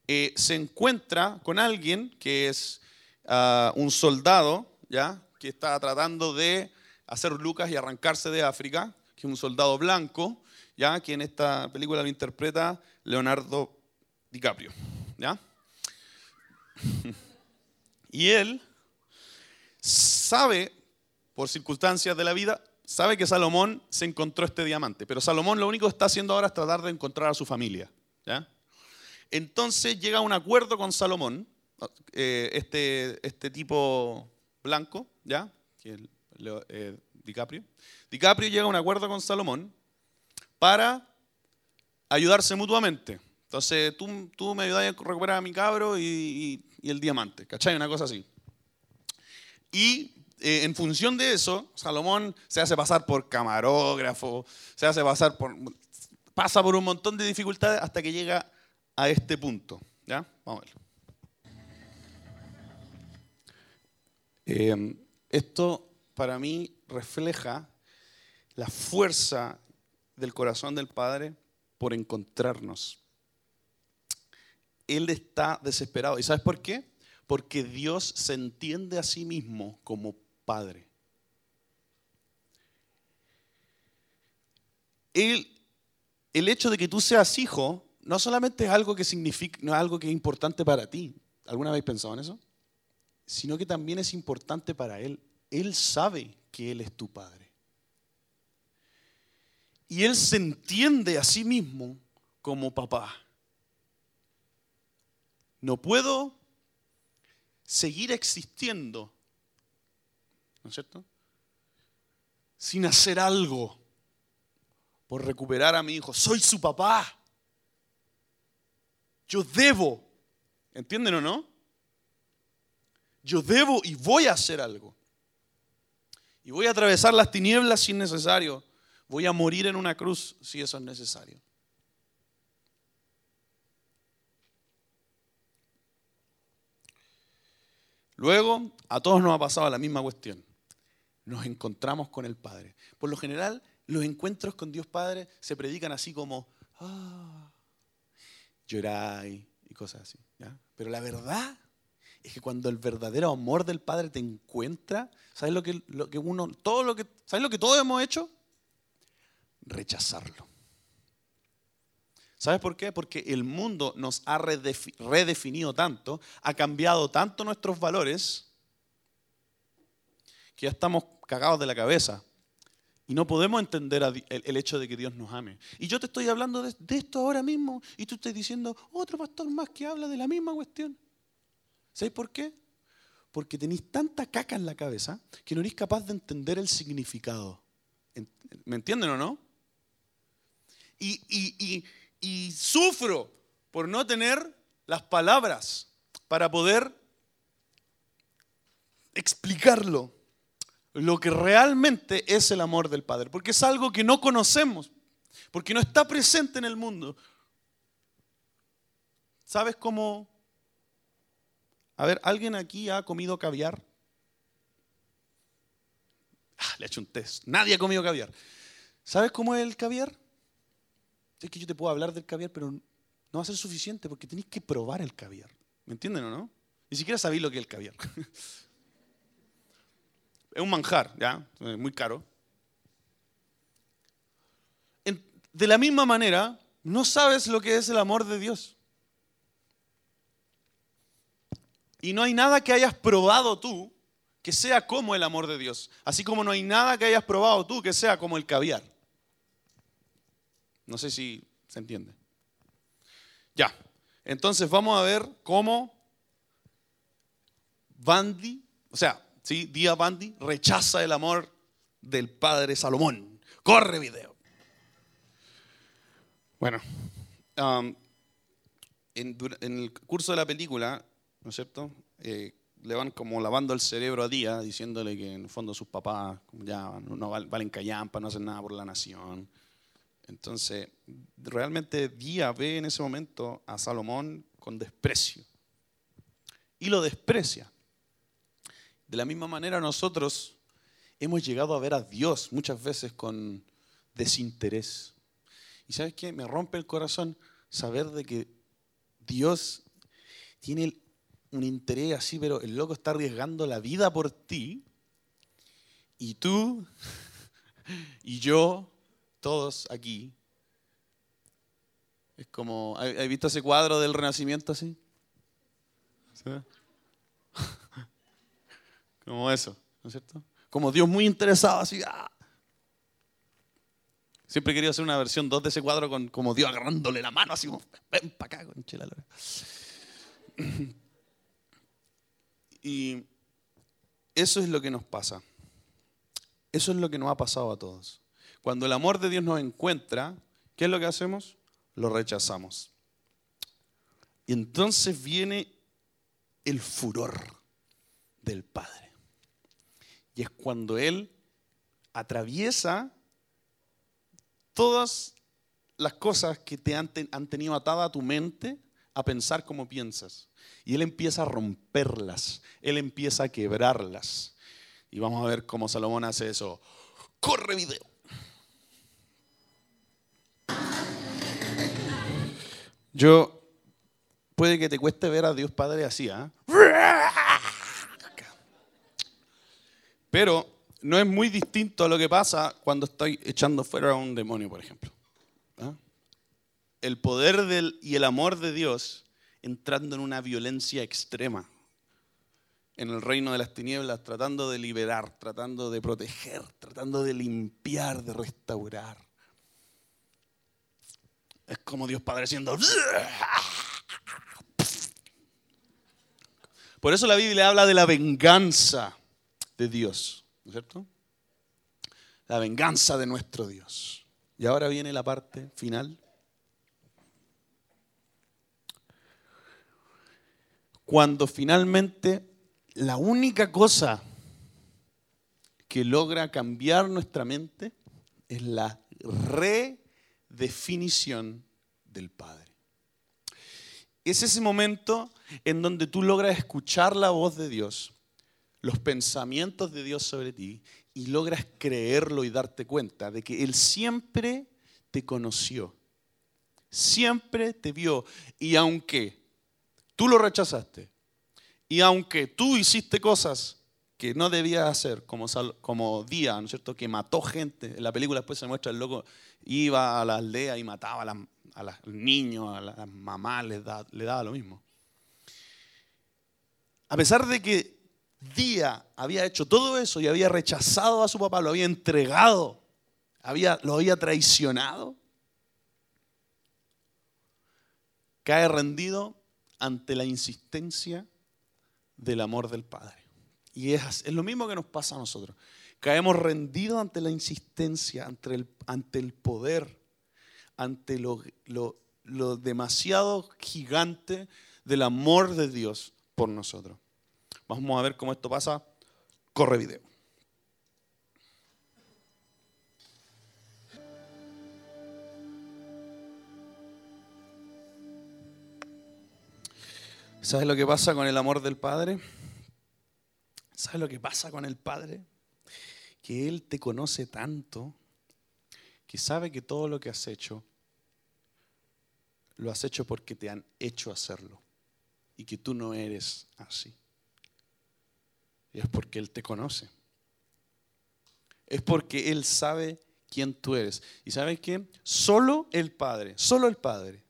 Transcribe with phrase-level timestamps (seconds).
[0.07, 2.81] eh, se encuentra con alguien que es
[3.25, 5.21] ah, un soldado ¿ya?
[5.39, 6.71] que está tratando de
[7.07, 10.41] hacer lucas y arrancarse de África, que es un soldado blanco,
[10.75, 10.99] ¿ya?
[10.99, 13.77] que en esta película lo interpreta Leonardo
[14.31, 14.71] DiCaprio.
[15.17, 15.39] ¿ya?
[18.11, 18.61] y él
[19.79, 20.71] sabe,
[21.33, 25.67] por circunstancias de la vida, sabe que Salomón se encontró este diamante, pero Salomón lo
[25.67, 27.89] único que está haciendo ahora es tratar de encontrar a su familia.
[28.25, 28.47] ¿ya?
[29.31, 31.47] Entonces llega a un acuerdo con Salomón,
[32.11, 34.29] eh, este, este tipo
[34.63, 35.51] blanco, ¿ya?
[35.83, 37.63] Eh, DiCaprio.
[38.09, 39.73] DiCaprio llega a un acuerdo con Salomón
[40.59, 41.07] para
[42.07, 43.19] ayudarse mutuamente.
[43.43, 47.75] Entonces tú, tú me ayudas a recuperar a mi cabro y, el diamante, ¿cachai?
[47.75, 48.25] Una cosa así.
[49.71, 55.35] Y eh, en función de eso, Salomón se hace pasar por camarógrafo, se hace pasar
[55.37, 55.55] por.
[56.35, 58.51] pasa por un montón de dificultades hasta que llega
[58.95, 59.81] a este punto.
[60.05, 60.25] ¿Ya?
[60.45, 60.81] Vamos a verlo.
[64.45, 64.95] Eh,
[65.29, 67.69] esto para mí refleja
[68.55, 69.59] la fuerza
[70.15, 71.35] del corazón del Padre
[71.77, 72.99] por encontrarnos.
[74.87, 76.19] Él está desesperado.
[76.19, 76.89] ¿Y sabes por qué?
[77.27, 80.87] Porque Dios se entiende a sí mismo como Padre.
[85.13, 85.47] El,
[86.33, 89.79] el hecho de que tú seas hijo no solamente es algo que significa, no es
[89.79, 91.15] algo que es importante para ti.
[91.45, 92.39] ¿Alguna vez pensado en eso?
[93.25, 95.19] Sino que también es importante para Él.
[95.49, 97.51] Él sabe que Él es tu Padre.
[99.87, 101.97] Y Él se entiende a sí mismo
[102.41, 103.15] como papá.
[105.61, 106.35] No puedo
[107.63, 109.15] seguir existiendo
[110.65, 111.05] ¿no es cierto?
[112.57, 113.77] Sin hacer algo
[115.07, 116.11] por recuperar a mi hijo.
[116.11, 117.15] Soy su papá.
[119.27, 120.03] Yo debo.
[120.73, 121.47] ¿Entienden o no?
[123.21, 124.95] Yo debo y voy a hacer algo.
[126.45, 128.63] Y voy a atravesar las tinieblas si es necesario.
[129.09, 131.41] Voy a morir en una cruz si eso es necesario.
[138.15, 140.45] Luego, a todos nos ha pasado la misma cuestión
[141.25, 142.75] nos encontramos con el Padre.
[142.97, 147.51] Por lo general, los encuentros con Dios Padre se predican así como, ah,
[148.67, 150.19] lloráis y cosas así.
[150.75, 151.57] Pero la verdad
[152.25, 155.83] es que cuando el verdadero amor del Padre te encuentra, ¿sabes lo que,
[156.17, 158.29] uno, todo lo que, ¿sabes lo que todos hemos hecho?
[159.61, 160.47] Rechazarlo.
[162.37, 162.91] ¿Sabes por qué?
[162.91, 168.51] Porque el mundo nos ha redefinido tanto, ha cambiado tanto nuestros valores,
[170.55, 172.23] que ya estamos cagados de la cabeza.
[173.07, 175.59] Y no podemos entender el, hecho de que Dios nos ame.
[175.77, 179.47] Y yo te estoy hablando de esto ahora mismo y tú estás diciendo otro pastor
[179.47, 180.97] más que habla de la misma cuestión.
[181.95, 182.53] ¿Sabes por qué?
[183.31, 187.63] Porque tenéis tanta caca en la cabeza que no eres capaz de entender el significado.
[188.65, 189.37] ¿Me entienden o no?
[190.99, 191.83] Y, y- y-
[192.19, 193.31] y sufro
[193.71, 194.53] por no tener
[194.87, 195.87] las palabras
[196.27, 196.93] para poder
[199.13, 200.11] explicarlo,
[200.91, 204.91] lo que realmente es el amor del Padre, porque es algo que no conocemos,
[205.49, 207.15] porque no está presente en el mundo.
[209.45, 210.27] ¿Sabes cómo?
[211.97, 213.81] A ver, ¿alguien aquí ha comido caviar?
[216.57, 217.43] Ah, le he hecho un test.
[217.45, 218.31] Nadie ha comido caviar.
[219.03, 220.15] ¿Sabes cómo es el caviar?
[221.39, 222.81] Es que yo te puedo hablar del caviar, pero no
[223.33, 225.49] va a ser suficiente porque tenéis que probar el caviar.
[225.85, 226.49] ¿Me entienden o no?
[226.89, 227.95] Ni siquiera sabéis lo que es el caviar.
[230.55, 231.45] Es un manjar, ¿ya?
[231.59, 232.23] Muy caro.
[235.55, 238.74] De la misma manera, no sabes lo que es el amor de Dios.
[242.05, 243.91] Y no hay nada que hayas probado tú
[244.43, 245.89] que sea como el amor de Dios.
[246.03, 248.83] Así como no hay nada que hayas probado tú que sea como el caviar.
[250.85, 252.13] No sé si se entiende.
[253.55, 253.73] Ya.
[254.23, 255.95] Entonces vamos a ver cómo
[257.97, 259.65] Bandi, o sea, ¿sí?
[259.65, 261.51] Día Bandi rechaza el amor
[262.01, 263.41] del padre Salomón.
[263.63, 264.35] Corre video.
[266.59, 266.79] Bueno,
[267.57, 267.95] um,
[269.15, 271.03] en, el curso de la película,
[271.45, 271.91] ¿no es cierto?
[272.17, 275.87] Eh, le van como lavando el cerebro a Día, diciéndole que en el fondo sus
[275.87, 279.47] papás ya no, no val- valen callampa, no hacen nada por la nación.
[280.27, 280.89] Entonces,
[281.37, 285.45] realmente Día ve en ese momento a Salomón con desprecio.
[286.79, 287.71] Y lo desprecia.
[289.07, 290.57] De la misma manera nosotros
[291.19, 293.63] hemos llegado a ver a Dios muchas veces con
[294.15, 295.13] desinterés.
[295.87, 296.31] Y sabes qué?
[296.31, 297.37] Me rompe el corazón
[297.69, 298.47] saber de que
[299.19, 299.83] Dios
[300.59, 300.99] tiene
[301.57, 304.85] un interés así, pero el loco está arriesgando la vida por ti.
[306.17, 306.85] Y tú
[308.23, 308.91] y yo,
[309.39, 310.33] todos aquí.
[312.37, 314.97] Es como, ¿has visto ese cuadro del Renacimiento así?
[316.33, 316.49] ¿Sí?
[319.25, 320.43] Como eso, ¿no es cierto?
[320.69, 322.01] Como Dios muy interesado, así.
[322.05, 322.29] ¡ah!
[324.47, 327.31] Siempre he querido hacer una versión 2 de ese cuadro con como Dios agarrándole la
[327.31, 329.25] mano, así como, ven para acá, conche la lora".
[332.85, 333.23] Y
[334.35, 335.41] eso es lo que nos pasa.
[336.71, 338.21] Eso es lo que nos ha pasado a todos.
[338.61, 340.37] Cuando el amor de Dios nos encuentra,
[340.75, 341.57] ¿qué es lo que hacemos?
[341.95, 342.91] Lo rechazamos.
[344.45, 345.67] Y entonces viene
[346.63, 347.41] el furor
[348.43, 349.11] del Padre.
[350.35, 351.31] Y es cuando Él
[352.13, 353.11] atraviesa
[354.75, 355.33] todas
[355.97, 358.77] las cosas que te han, te- han tenido atada a tu mente
[359.15, 360.49] a pensar como piensas.
[360.83, 364.53] Y Él empieza a romperlas, Él empieza a quebrarlas.
[365.09, 366.79] Y vamos a ver cómo Salomón hace eso.
[367.39, 368.01] Corre video.
[373.13, 373.61] Yo,
[374.55, 376.51] puede que te cueste ver a Dios Padre así, ¿ah?
[380.29, 380.67] Pero
[381.01, 384.67] no es muy distinto a lo que pasa cuando estoy echando fuera a un demonio,
[384.67, 385.09] por ejemplo.
[385.77, 385.93] ¿Ah?
[387.05, 389.25] El poder y el amor de Dios
[389.61, 391.69] entrando en una violencia extrema
[392.97, 398.23] en el reino de las tinieblas, tratando de liberar, tratando de proteger, tratando de limpiar,
[398.23, 399.17] de restaurar.
[401.67, 402.75] Es como Dios Padre diciendo...
[406.99, 409.15] Por eso la Biblia habla de la venganza
[409.77, 411.05] de Dios, ¿no es cierto?
[412.47, 414.25] La venganza de nuestro Dios.
[414.57, 416.17] Y ahora viene la parte final.
[421.05, 422.47] Cuando finalmente
[422.93, 424.21] la única cosa
[425.87, 427.93] que logra cambiar nuestra mente
[428.49, 431.63] es la redefinición
[432.03, 432.65] del Padre.
[434.23, 435.31] Es ese momento
[435.63, 438.11] en donde tú logras escuchar la voz de Dios,
[438.81, 440.81] los pensamientos de Dios sobre ti
[441.13, 444.65] y logras creerlo y darte cuenta de que Él siempre
[445.11, 445.95] te conoció,
[446.89, 448.25] siempre te vio
[448.59, 449.44] y aunque
[450.15, 451.09] tú lo rechazaste
[451.87, 453.81] y aunque tú hiciste cosas
[454.17, 455.45] que no debías hacer, como,
[455.81, 458.97] como Día, ¿no es cierto?, que mató gente, en la película después se muestra el
[458.99, 459.25] loco,
[459.65, 461.37] iba a la aldea y mataba a, las-
[461.75, 464.81] a los niños, a las mamás, les da- le daba lo mismo.
[467.09, 467.95] A pesar de que
[468.55, 472.81] Día había hecho todo eso y había rechazado a su papá, lo había entregado
[473.41, 475.15] había, lo había traicionado,
[478.43, 479.35] cae rendido
[479.85, 481.25] ante la insistencia
[482.17, 483.15] del amor del Padre.
[483.73, 485.55] Y es, es lo mismo que nos pasa a nosotros.
[485.99, 489.99] Caemos rendidos ante la insistencia, ante el, ante el poder,
[490.77, 494.47] ante lo, lo, lo demasiado gigante
[494.83, 496.97] del amor de Dios por nosotros.
[497.67, 498.83] Vamos a ver cómo esto pasa.
[499.53, 500.14] Corre video.
[510.45, 512.19] ¿Sabes lo que pasa con el amor del Padre?
[513.73, 515.25] ¿Sabes lo que pasa con el Padre?
[516.21, 517.95] Que Él te conoce tanto
[519.07, 520.63] que sabe que todo lo que has hecho,
[522.57, 524.61] lo has hecho porque te han hecho hacerlo
[525.35, 526.93] y que tú no eres así.
[528.71, 529.89] Y es porque Él te conoce.
[531.65, 532.99] Es porque Él sabe
[533.31, 534.03] quién tú eres.
[534.23, 534.87] ¿Y sabes qué?
[535.01, 537.23] Solo el Padre, solo el Padre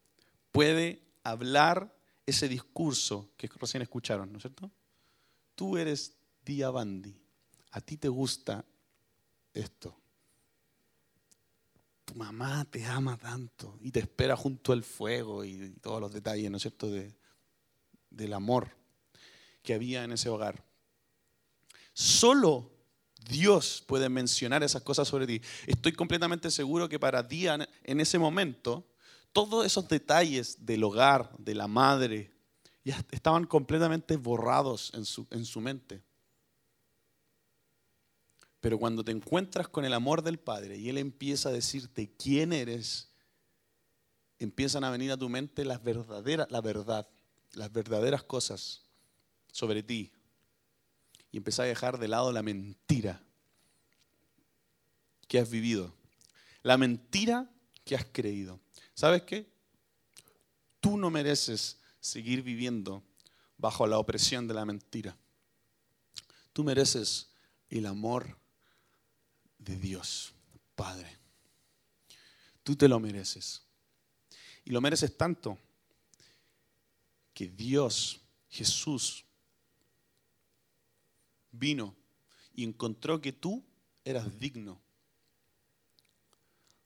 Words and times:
puede 0.51 1.01
hablar 1.23 1.94
ese 2.25 2.47
discurso 2.47 3.29
que 3.37 3.47
recién 3.47 3.83
escucharon, 3.83 4.31
¿no 4.31 4.37
es 4.37 4.43
cierto? 4.43 4.71
Tú 5.53 5.77
eres 5.77 6.13
Diabandi, 6.43 7.15
a 7.71 7.81
ti 7.81 7.97
te 7.97 8.09
gusta 8.09 8.65
esto. 9.53 9.95
Tu 12.05 12.15
mamá 12.15 12.65
te 12.65 12.85
ama 12.85 13.17
tanto 13.17 13.77
y 13.81 13.91
te 13.91 13.99
espera 13.99 14.35
junto 14.35 14.73
al 14.73 14.83
fuego 14.83 15.43
y 15.43 15.71
todos 15.81 15.99
los 15.99 16.11
detalles, 16.11 16.49
¿no 16.51 16.57
es 16.57 16.63
cierto?, 16.63 16.89
de, 16.89 17.15
del 18.09 18.33
amor 18.33 18.69
que 19.63 19.73
había 19.73 20.03
en 20.03 20.11
ese 20.11 20.29
hogar. 20.29 20.63
Solo 21.93 22.71
Dios 23.27 23.83
puede 23.87 24.09
mencionar 24.09 24.61
esas 24.63 24.83
cosas 24.83 25.07
sobre 25.07 25.25
ti. 25.25 25.41
Estoy 25.65 25.93
completamente 25.93 26.51
seguro 26.51 26.87
que 26.87 26.99
para 26.99 27.27
ti 27.27 27.47
en 27.47 27.99
ese 27.99 28.19
momento 28.19 28.85
todos 29.35 29.65
esos 29.65 29.89
detalles 29.89 30.65
del 30.65 30.81
hogar, 30.85 31.29
de 31.37 31.55
la 31.55 31.67
madre, 31.67 32.31
ya 32.85 33.05
estaban 33.11 33.45
completamente 33.45 34.15
borrados 34.15 34.93
en 34.93 35.03
su, 35.03 35.27
en 35.29 35.43
su 35.43 35.59
mente. 35.59 36.01
Pero 38.61 38.79
cuando 38.79 39.03
te 39.03 39.11
encuentras 39.11 39.67
con 39.67 39.83
el 39.83 39.91
amor 39.91 40.23
del 40.23 40.39
Padre 40.39 40.77
y 40.77 40.87
Él 40.87 40.97
empieza 40.97 41.49
a 41.49 41.51
decirte 41.51 42.09
quién 42.17 42.53
eres, 42.53 43.09
empiezan 44.39 44.85
a 44.85 44.89
venir 44.89 45.11
a 45.11 45.17
tu 45.17 45.27
mente 45.27 45.65
las 45.65 45.83
verdaderas, 45.83 46.49
la 46.49 46.61
verdad, 46.61 47.05
las 47.55 47.73
verdaderas 47.73 48.23
cosas 48.23 48.83
sobre 49.51 49.83
ti. 49.83 50.13
Y 51.33 51.37
empieza 51.39 51.63
a 51.63 51.65
dejar 51.65 51.99
de 51.99 52.07
lado 52.07 52.31
la 52.31 52.41
mentira 52.41 53.21
que 55.27 55.39
has 55.39 55.49
vivido, 55.49 55.93
la 56.63 56.77
mentira 56.77 57.51
que 57.83 57.97
has 57.97 58.05
creído. 58.05 58.61
¿Sabes 58.95 59.23
qué? 59.23 59.45
Tú 60.79 60.97
no 60.97 61.09
mereces 61.09 61.77
seguir 61.99 62.41
viviendo 62.41 63.03
bajo 63.57 63.85
la 63.85 63.99
opresión 63.99 64.47
de 64.47 64.53
la 64.53 64.65
mentira. 64.65 65.17
Tú 66.53 66.63
mereces 66.63 67.29
el 67.69 67.85
amor 67.85 68.37
de 69.57 69.75
Dios, 69.75 70.33
Padre. 70.75 71.17
Tú 72.63 72.75
te 72.75 72.87
lo 72.87 72.99
mereces. 72.99 73.63
Y 74.63 74.71
lo 74.71 74.79
mereces 74.79 75.15
tanto 75.17 75.57
que 77.33 77.49
Dios, 77.49 78.21
Jesús, 78.49 79.25
vino 81.51 81.95
y 82.53 82.63
encontró 82.63 83.19
que 83.19 83.33
tú 83.33 83.63
eras 84.05 84.39
digno 84.39 84.79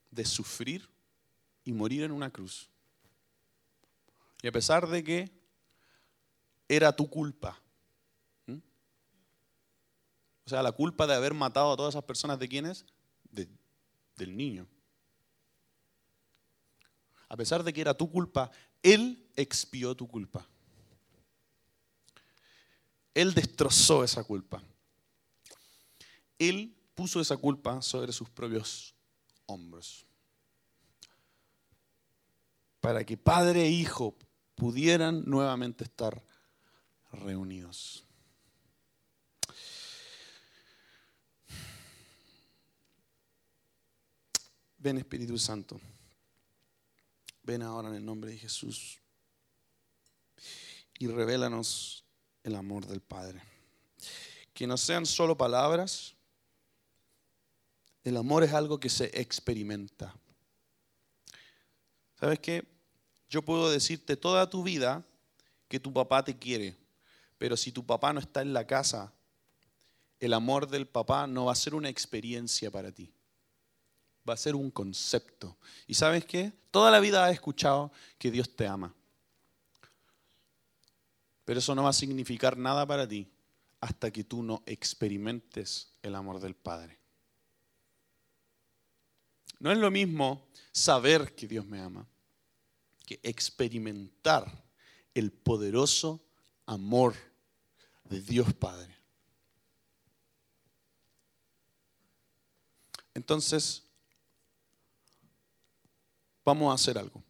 de 0.09 0.25
sufrir 0.25 0.89
y 1.69 1.71
morir 1.71 2.01
en 2.01 2.11
una 2.11 2.31
cruz. 2.31 2.67
Y 4.41 4.47
a 4.47 4.51
pesar 4.51 4.87
de 4.87 5.03
que 5.03 5.31
era 6.67 6.95
tu 6.95 7.07
culpa, 7.07 7.61
o 8.47 10.49
sea, 10.49 10.63
la 10.63 10.71
culpa 10.71 11.05
de 11.05 11.13
haber 11.13 11.35
matado 11.35 11.71
a 11.71 11.77
todas 11.77 11.93
esas 11.93 12.05
personas, 12.05 12.39
¿de 12.39 12.47
quién 12.47 12.65
es? 12.65 12.85
del 13.31 14.35
niño. 14.35 14.67
A 17.29 17.37
pesar 17.37 17.63
de 17.63 17.71
que 17.71 17.81
era 17.81 17.93
tu 17.93 18.11
culpa, 18.11 18.49
Él 18.81 19.29
expió 19.35 19.95
tu 19.95 20.07
culpa. 20.07 20.45
Él 23.13 23.35
destrozó 23.35 24.03
esa 24.03 24.23
culpa. 24.23 24.61
Él 26.39 26.75
puso 26.95 27.21
esa 27.21 27.37
culpa 27.37 27.81
sobre 27.81 28.11
sus 28.11 28.29
propios 28.29 28.95
hombros 29.45 30.08
para 32.79 33.03
que 33.05 33.17
padre 33.17 33.63
e 33.63 33.69
hijo 33.69 34.15
pudieran 34.55 35.23
nuevamente 35.25 35.83
estar 35.83 36.23
reunidos. 37.11 38.05
Ven 44.77 44.97
Espíritu 44.97 45.37
Santo, 45.37 45.79
ven 47.43 47.61
ahora 47.63 47.89
en 47.89 47.95
el 47.95 48.05
nombre 48.05 48.31
de 48.31 48.37
Jesús 48.37 49.01
y 50.99 51.07
revélanos 51.07 52.05
el 52.43 52.55
amor 52.55 52.85
del 52.85 53.01
Padre. 53.01 53.41
Que 54.53 54.67
no 54.67 54.77
sean 54.77 55.05
solo 55.05 55.37
palabras, 55.37 56.15
el 58.03 58.15
amor 58.17 58.43
es 58.43 58.53
algo 58.53 58.79
que 58.79 58.89
se 58.89 59.05
experimenta. 59.19 60.15
¿Sabes 62.19 62.39
qué? 62.39 62.67
Yo 63.29 63.43
puedo 63.43 63.71
decirte 63.71 64.17
toda 64.17 64.49
tu 64.49 64.63
vida 64.63 65.05
que 65.67 65.79
tu 65.79 65.93
papá 65.93 66.23
te 66.23 66.37
quiere, 66.37 66.75
pero 67.37 67.55
si 67.55 67.71
tu 67.71 67.85
papá 67.85 68.11
no 68.11 68.19
está 68.19 68.41
en 68.41 68.53
la 68.53 68.67
casa, 68.67 69.13
el 70.19 70.33
amor 70.33 70.67
del 70.67 70.87
papá 70.87 71.27
no 71.27 71.45
va 71.45 71.53
a 71.53 71.55
ser 71.55 71.75
una 71.75 71.87
experiencia 71.87 72.69
para 72.71 72.91
ti, 72.91 73.13
va 74.27 74.33
a 74.33 74.37
ser 74.37 74.55
un 74.55 74.69
concepto. 74.69 75.57
¿Y 75.87 75.93
sabes 75.93 76.25
qué? 76.25 76.51
Toda 76.71 76.91
la 76.91 76.99
vida 76.99 77.25
has 77.25 77.31
escuchado 77.31 77.91
que 78.17 78.31
Dios 78.31 78.53
te 78.53 78.67
ama, 78.67 78.93
pero 81.45 81.59
eso 81.59 81.73
no 81.73 81.83
va 81.83 81.91
a 81.91 81.93
significar 81.93 82.57
nada 82.57 82.85
para 82.85 83.07
ti 83.07 83.31
hasta 83.79 84.11
que 84.11 84.25
tú 84.25 84.43
no 84.43 84.61
experimentes 84.65 85.93
el 86.01 86.15
amor 86.15 86.41
del 86.41 86.55
Padre. 86.55 86.98
No 89.59 89.71
es 89.71 89.77
lo 89.77 89.91
mismo 89.91 90.47
saber 90.71 91.35
que 91.35 91.47
Dios 91.47 91.65
me 91.65 91.81
ama 91.81 92.07
que 93.05 93.19
experimentar 93.23 94.63
el 95.13 95.31
poderoso 95.31 96.23
amor 96.65 97.15
de 98.03 98.21
Dios 98.21 98.53
Padre. 98.53 98.95
Entonces, 103.13 103.83
vamos 106.45 106.71
a 106.71 106.75
hacer 106.75 106.97
algo. 106.97 107.23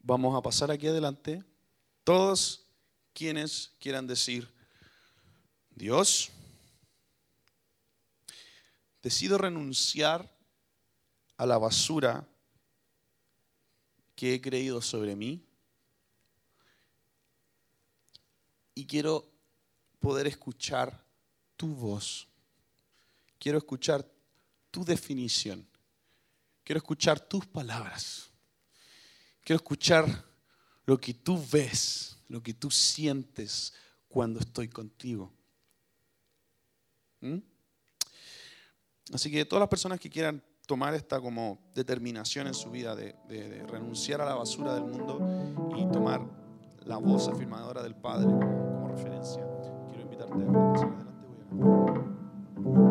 Vamos 0.00 0.34
a 0.34 0.42
pasar 0.42 0.70
aquí 0.70 0.86
adelante 0.86 1.44
todos 2.02 2.64
quienes 3.12 3.72
quieran 3.78 4.06
decir, 4.06 4.48
Dios, 5.70 6.30
decido 9.02 9.36
renunciar 9.36 10.39
a 11.40 11.46
la 11.46 11.56
basura 11.56 12.28
que 14.14 14.34
he 14.34 14.40
creído 14.42 14.82
sobre 14.82 15.16
mí 15.16 15.42
y 18.74 18.84
quiero 18.84 19.26
poder 20.00 20.26
escuchar 20.26 21.02
tu 21.56 21.68
voz. 21.68 22.28
Quiero 23.38 23.56
escuchar 23.56 24.06
tu 24.70 24.84
definición. 24.84 25.66
Quiero 26.62 26.76
escuchar 26.76 27.18
tus 27.18 27.46
palabras. 27.46 28.30
Quiero 29.40 29.56
escuchar 29.56 30.22
lo 30.84 30.98
que 30.98 31.14
tú 31.14 31.42
ves, 31.50 32.18
lo 32.28 32.42
que 32.42 32.52
tú 32.52 32.70
sientes 32.70 33.72
cuando 34.10 34.40
estoy 34.40 34.68
contigo. 34.68 35.32
¿Mm? 37.22 37.38
Así 39.14 39.30
que 39.30 39.46
todas 39.46 39.60
las 39.60 39.70
personas 39.70 39.98
que 39.98 40.10
quieran 40.10 40.44
tomar 40.70 40.94
esta 40.94 41.20
como 41.20 41.58
determinación 41.74 42.46
en 42.46 42.54
su 42.54 42.70
vida 42.70 42.94
de, 42.94 43.16
de, 43.28 43.48
de, 43.48 43.66
renunciar 43.66 44.20
a 44.20 44.24
la 44.24 44.36
basura 44.36 44.72
del 44.72 44.84
mundo 44.84 45.18
y 45.76 45.84
tomar 45.86 46.20
la 46.84 46.96
voz 46.96 47.26
afirmadora 47.26 47.82
del 47.82 47.96
Padre 47.96 48.26
como 48.26 48.86
referencia. 48.86 49.44
Quiero 49.88 50.02
invitarte 50.02 50.32
a 50.32 50.72
pasar 50.72 50.86
adelante. 50.86 51.04
Voy 52.60 52.86
a... 52.86 52.89